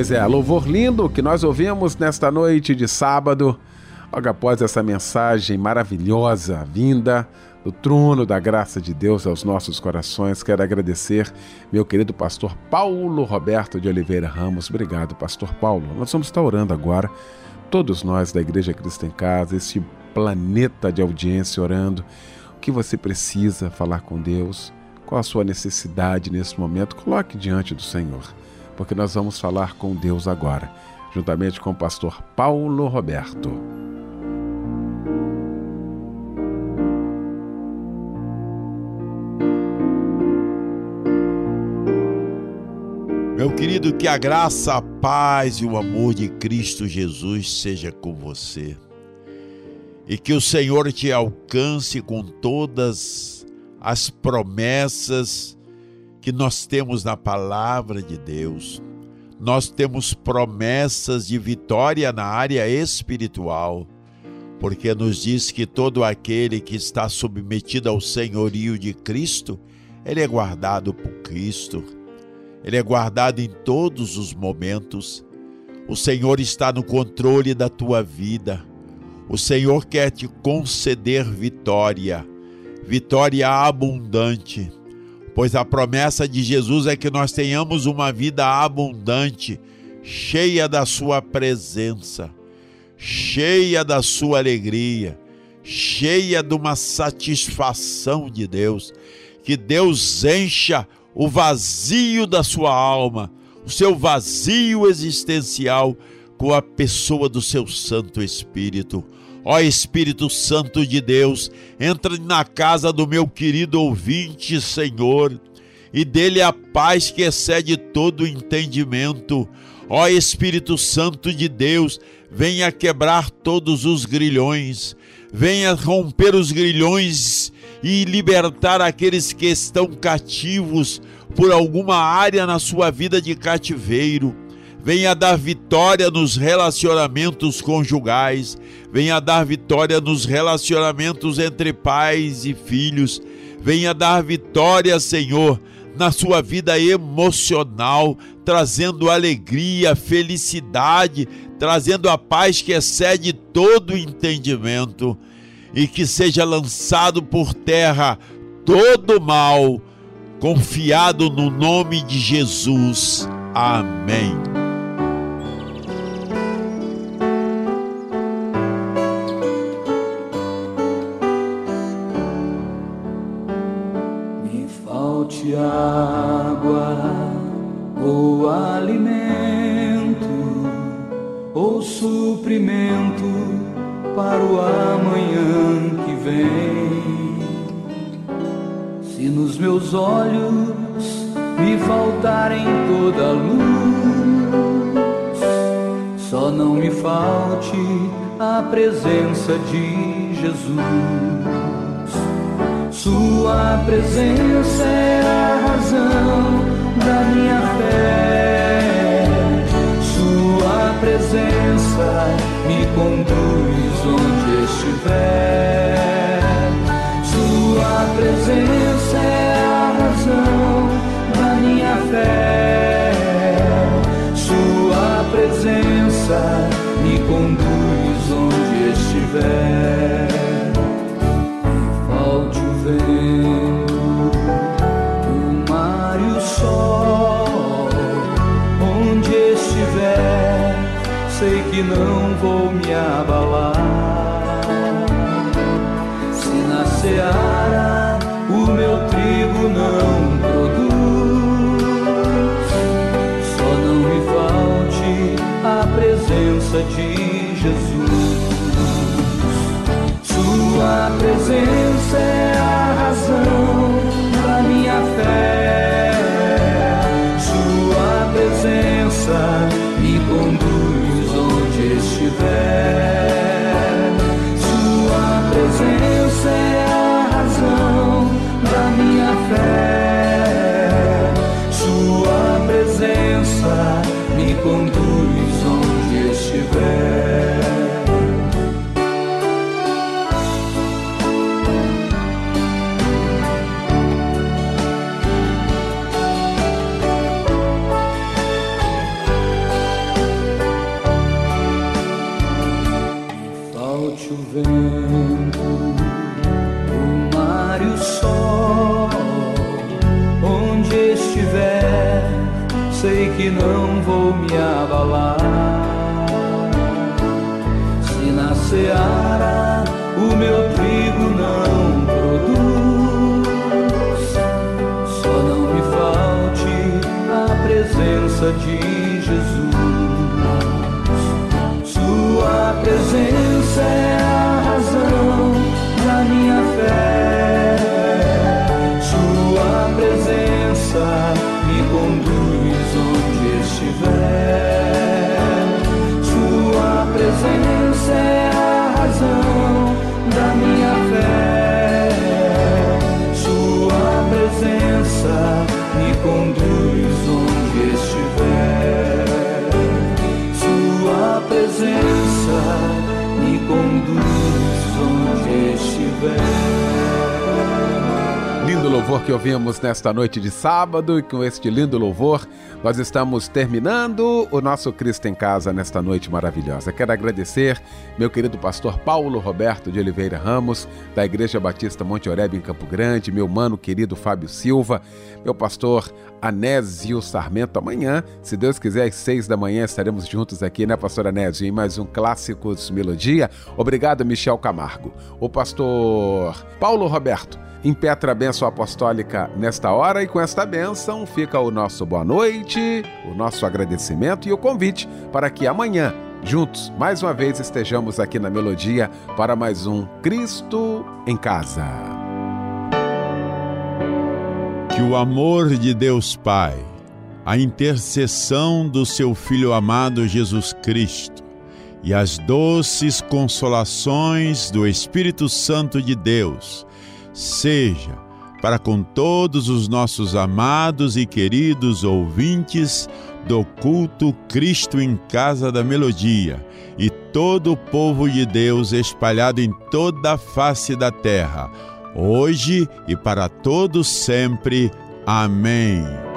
Pois 0.00 0.10
é, 0.10 0.24
louvor 0.24 0.66
lindo 0.66 1.10
que 1.10 1.20
nós 1.20 1.44
ouvimos 1.44 1.94
nesta 1.94 2.30
noite 2.30 2.74
de 2.74 2.88
sábado, 2.88 3.60
logo 4.10 4.30
após 4.30 4.62
essa 4.62 4.82
mensagem 4.82 5.58
maravilhosa 5.58 6.64
vinda 6.64 7.28
do 7.62 7.70
trono 7.70 8.24
da 8.24 8.38
graça 8.38 8.80
de 8.80 8.94
Deus 8.94 9.26
aos 9.26 9.44
nossos 9.44 9.78
corações. 9.78 10.42
Quero 10.42 10.62
agradecer 10.62 11.30
meu 11.70 11.84
querido 11.84 12.14
pastor 12.14 12.56
Paulo 12.70 13.24
Roberto 13.24 13.78
de 13.78 13.88
Oliveira 13.88 14.26
Ramos. 14.26 14.70
Obrigado, 14.70 15.14
pastor 15.14 15.52
Paulo. 15.56 15.86
Nós 15.98 16.10
vamos 16.10 16.28
estar 16.28 16.40
orando 16.40 16.72
agora, 16.72 17.10
todos 17.70 18.02
nós 18.02 18.32
da 18.32 18.40
Igreja 18.40 18.72
Cristo 18.72 19.04
em 19.04 19.10
Casa, 19.10 19.54
esse 19.54 19.84
planeta 20.14 20.90
de 20.90 21.02
audiência 21.02 21.62
orando. 21.62 22.02
O 22.56 22.58
que 22.58 22.70
você 22.70 22.96
precisa 22.96 23.68
falar 23.68 24.00
com 24.00 24.18
Deus? 24.18 24.72
Qual 25.04 25.18
a 25.18 25.22
sua 25.22 25.44
necessidade 25.44 26.32
nesse 26.32 26.58
momento? 26.58 26.96
Coloque 26.96 27.36
diante 27.36 27.74
do 27.74 27.82
Senhor, 27.82 28.32
porque 28.80 28.94
nós 28.94 29.12
vamos 29.12 29.38
falar 29.38 29.74
com 29.74 29.94
Deus 29.94 30.26
agora, 30.26 30.72
juntamente 31.12 31.60
com 31.60 31.68
o 31.68 31.74
pastor 31.74 32.22
Paulo 32.34 32.86
Roberto. 32.86 33.50
Meu 43.36 43.54
querido, 43.54 43.92
que 43.92 44.08
a 44.08 44.16
graça, 44.16 44.76
a 44.76 44.80
paz 44.80 45.56
e 45.56 45.66
o 45.66 45.76
amor 45.76 46.14
de 46.14 46.30
Cristo 46.30 46.88
Jesus 46.88 47.60
seja 47.60 47.92
com 47.92 48.14
você. 48.14 48.78
E 50.08 50.16
que 50.16 50.32
o 50.32 50.40
Senhor 50.40 50.90
te 50.90 51.12
alcance 51.12 52.00
com 52.00 52.22
todas 52.22 53.44
as 53.78 54.08
promessas 54.08 55.54
que 56.20 56.32
nós 56.32 56.66
temos 56.66 57.04
na 57.04 57.16
palavra 57.16 58.02
de 58.02 58.18
Deus. 58.18 58.82
Nós 59.38 59.70
temos 59.70 60.12
promessas 60.12 61.26
de 61.26 61.38
vitória 61.38 62.12
na 62.12 62.24
área 62.24 62.68
espiritual, 62.68 63.86
porque 64.58 64.94
nos 64.94 65.22
diz 65.22 65.50
que 65.50 65.66
todo 65.66 66.04
aquele 66.04 66.60
que 66.60 66.76
está 66.76 67.08
submetido 67.08 67.88
ao 67.88 68.00
senhorio 68.00 68.78
de 68.78 68.92
Cristo, 68.92 69.58
ele 70.04 70.20
é 70.20 70.26
guardado 70.26 70.92
por 70.92 71.10
Cristo 71.22 72.00
ele 72.62 72.76
é 72.76 72.82
guardado 72.82 73.40
em 73.40 73.48
todos 73.48 74.16
os 74.16 74.34
momentos. 74.34 75.24
O 75.88 75.96
Senhor 75.96 76.40
está 76.40 76.72
no 76.72 76.82
controle 76.82 77.54
da 77.54 77.68
tua 77.68 78.02
vida. 78.02 78.64
O 79.28 79.38
Senhor 79.38 79.86
quer 79.86 80.10
te 80.10 80.28
conceder 80.28 81.24
vitória, 81.24 82.26
vitória 82.84 83.48
abundante, 83.48 84.70
pois 85.34 85.54
a 85.54 85.64
promessa 85.64 86.28
de 86.28 86.42
Jesus 86.42 86.86
é 86.86 86.96
que 86.96 87.10
nós 87.10 87.32
tenhamos 87.32 87.86
uma 87.86 88.12
vida 88.12 88.46
abundante, 88.46 89.60
cheia 90.02 90.68
da 90.68 90.84
Sua 90.84 91.22
presença, 91.22 92.30
cheia 92.96 93.84
da 93.84 94.02
Sua 94.02 94.38
alegria, 94.38 95.18
cheia 95.62 96.42
de 96.42 96.54
uma 96.54 96.76
satisfação 96.76 98.30
de 98.30 98.46
Deus. 98.46 98.92
Que 99.42 99.56
Deus 99.56 100.24
encha 100.24 100.86
o 101.14 101.28
vazio 101.28 102.26
da 102.26 102.42
sua 102.42 102.72
alma, 102.74 103.32
o 103.64 103.70
seu 103.70 103.96
vazio 103.96 104.88
existencial 104.88 105.96
com 106.36 106.54
a 106.54 106.62
pessoa 106.62 107.28
do 107.28 107.42
seu 107.42 107.66
Santo 107.66 108.22
Espírito. 108.22 109.04
Ó 109.44 109.58
Espírito 109.58 110.28
Santo 110.28 110.86
de 110.86 111.00
Deus, 111.00 111.50
entra 111.78 112.16
na 112.18 112.44
casa 112.44 112.92
do 112.92 113.06
meu 113.06 113.26
querido 113.26 113.80
ouvinte, 113.80 114.60
Senhor, 114.60 115.40
e 115.92 116.04
dele 116.04 116.42
a 116.42 116.52
paz 116.52 117.10
que 117.10 117.22
excede 117.22 117.76
todo 117.76 118.26
entendimento. 118.26 119.48
Ó 119.88 120.06
Espírito 120.06 120.76
Santo 120.76 121.32
de 121.32 121.48
Deus, 121.48 121.98
venha 122.30 122.70
quebrar 122.70 123.30
todos 123.30 123.84
os 123.84 124.04
grilhões, 124.04 124.94
venha 125.32 125.72
romper 125.72 126.34
os 126.34 126.52
grilhões 126.52 127.52
e 127.82 128.04
libertar 128.04 128.80
aqueles 128.80 129.32
que 129.32 129.46
estão 129.46 129.86
cativos 129.86 131.00
por 131.34 131.50
alguma 131.50 131.96
área 131.96 132.46
na 132.46 132.58
sua 132.58 132.90
vida 132.90 133.20
de 133.20 133.34
cativeiro. 133.34 134.36
Venha 134.82 135.14
dar 135.14 135.36
vitória 135.36 136.10
nos 136.10 136.36
relacionamentos 136.36 137.60
conjugais, 137.60 138.56
venha 138.90 139.20
dar 139.20 139.44
vitória 139.44 140.00
nos 140.00 140.24
relacionamentos 140.24 141.38
entre 141.38 141.72
pais 141.72 142.46
e 142.46 142.54
filhos, 142.54 143.20
venha 143.60 143.92
dar 143.92 144.22
vitória, 144.22 144.98
Senhor, 144.98 145.60
na 145.96 146.10
sua 146.10 146.40
vida 146.40 146.78
emocional, 146.78 148.16
trazendo 148.44 149.10
alegria, 149.10 149.94
felicidade, 149.94 151.28
trazendo 151.58 152.08
a 152.08 152.16
paz 152.16 152.62
que 152.62 152.72
excede 152.72 153.34
todo 153.34 153.96
entendimento 153.96 155.16
e 155.74 155.86
que 155.86 156.06
seja 156.06 156.42
lançado 156.42 157.22
por 157.22 157.52
terra 157.52 158.18
todo 158.64 159.20
mal, 159.20 159.80
confiado 160.38 161.28
no 161.28 161.50
nome 161.50 162.02
de 162.02 162.18
Jesus. 162.18 163.28
Amém. 163.54 164.59
Presença 198.70 199.58
de 199.70 200.34
Jesus. 200.40 200.76
Sua 202.92 203.82
presença 203.84 204.59
louvor 368.90 369.22
que 369.22 369.30
ouvimos 369.30 369.80
nesta 369.80 370.12
noite 370.12 370.40
de 370.40 370.50
sábado 370.50 371.16
e 371.16 371.22
com 371.22 371.44
este 371.44 371.70
lindo 371.70 371.96
louvor 371.96 372.44
nós 372.82 372.98
estamos 372.98 373.46
terminando 373.46 374.48
o 374.50 374.60
nosso 374.60 374.92
Cristo 374.92 375.28
em 375.28 375.34
Casa 375.34 375.72
nesta 375.72 376.02
noite 376.02 376.28
maravilhosa. 376.28 376.92
Quero 376.92 377.12
agradecer 377.12 377.80
meu 378.18 378.28
querido 378.28 378.58
pastor 378.58 378.98
Paulo 378.98 379.38
Roberto 379.38 379.92
de 379.92 380.00
Oliveira 380.00 380.38
Ramos, 380.38 380.88
da 381.14 381.24
Igreja 381.24 381.60
Batista 381.60 382.02
Monte 382.02 382.28
Oreb 382.28 382.56
em 382.56 382.60
Campo 382.60 382.84
Grande, 382.84 383.30
meu 383.30 383.46
mano 383.46 383.78
querido 383.78 384.16
Fábio 384.16 384.48
Silva, 384.48 385.00
meu 385.44 385.54
pastor 385.54 386.12
Anésio 386.42 387.22
Sarmento. 387.22 387.78
Amanhã, 387.78 388.24
se 388.42 388.56
Deus 388.56 388.80
quiser, 388.80 389.06
às 389.06 389.14
seis 389.14 389.46
da 389.46 389.56
manhã 389.56 389.84
estaremos 389.84 390.26
juntos 390.26 390.64
aqui, 390.64 390.84
né, 390.84 390.96
pastor 390.96 391.28
Anésio, 391.28 391.64
em 391.64 391.70
mais 391.70 391.96
um 391.96 392.04
Clássicos 392.04 392.90
Melodia. 392.90 393.50
Obrigado, 393.76 394.24
Michel 394.24 394.58
Camargo. 394.58 395.12
O 395.38 395.48
pastor 395.48 396.56
Paulo 396.80 397.06
Roberto 397.06 397.69
impetra 397.84 398.32
a 398.32 398.34
bênção 398.34 398.68
apostólica 398.68 399.50
nesta 399.56 399.90
hora 399.90 400.22
e 400.22 400.26
com 400.26 400.40
esta 400.40 400.66
bênção 400.66 401.26
fica 401.26 401.58
o 401.58 401.70
nosso 401.70 402.04
boa 402.04 402.24
noite, 402.24 403.02
o 403.24 403.34
nosso 403.34 403.64
agradecimento 403.64 404.48
e 404.48 404.52
o 404.52 404.58
convite 404.58 405.08
para 405.32 405.48
que 405.50 405.66
amanhã, 405.66 406.14
juntos, 406.42 406.92
mais 406.98 407.22
uma 407.22 407.32
vez 407.32 407.58
estejamos 407.58 408.20
aqui 408.20 408.38
na 408.38 408.50
Melodia 408.50 409.10
para 409.36 409.56
mais 409.56 409.86
um 409.86 410.06
Cristo 410.22 411.04
em 411.26 411.36
Casa. 411.36 411.86
Que 414.94 415.02
o 415.02 415.16
amor 415.16 415.70
de 415.70 415.94
Deus 415.94 416.36
Pai, 416.36 416.76
a 417.46 417.56
intercessão 417.56 418.86
do 418.86 419.06
seu 419.06 419.34
Filho 419.34 419.72
amado 419.72 420.28
Jesus 420.28 420.74
Cristo 420.82 421.42
e 422.02 422.12
as 422.12 422.38
doces 422.38 423.20
consolações 423.22 424.70
do 424.70 424.86
Espírito 424.86 425.48
Santo 425.48 426.02
de 426.02 426.14
Deus 426.14 426.86
seja 427.32 428.30
para 428.60 428.78
com 428.78 429.02
todos 429.02 429.68
os 429.68 429.88
nossos 429.88 430.36
amados 430.36 431.16
e 431.16 431.24
queridos 431.24 432.04
ouvintes 432.04 433.08
do 433.46 433.64
culto 433.80 434.34
Cristo 434.48 435.00
em 435.00 435.18
Casa 435.30 435.72
da 435.72 435.82
Melodia 435.82 436.64
e 436.98 437.08
todo 437.08 437.72
o 437.72 437.76
povo 437.76 438.28
de 438.28 438.44
Deus 438.44 438.92
espalhado 438.92 439.60
em 439.60 439.72
toda 439.90 440.34
a 440.34 440.38
face 440.38 440.94
da 440.94 441.10
terra, 441.10 441.70
hoje 442.14 442.88
e 443.08 443.16
para 443.16 443.48
todos 443.48 444.08
sempre. 444.08 444.90
Amém. 445.26 446.29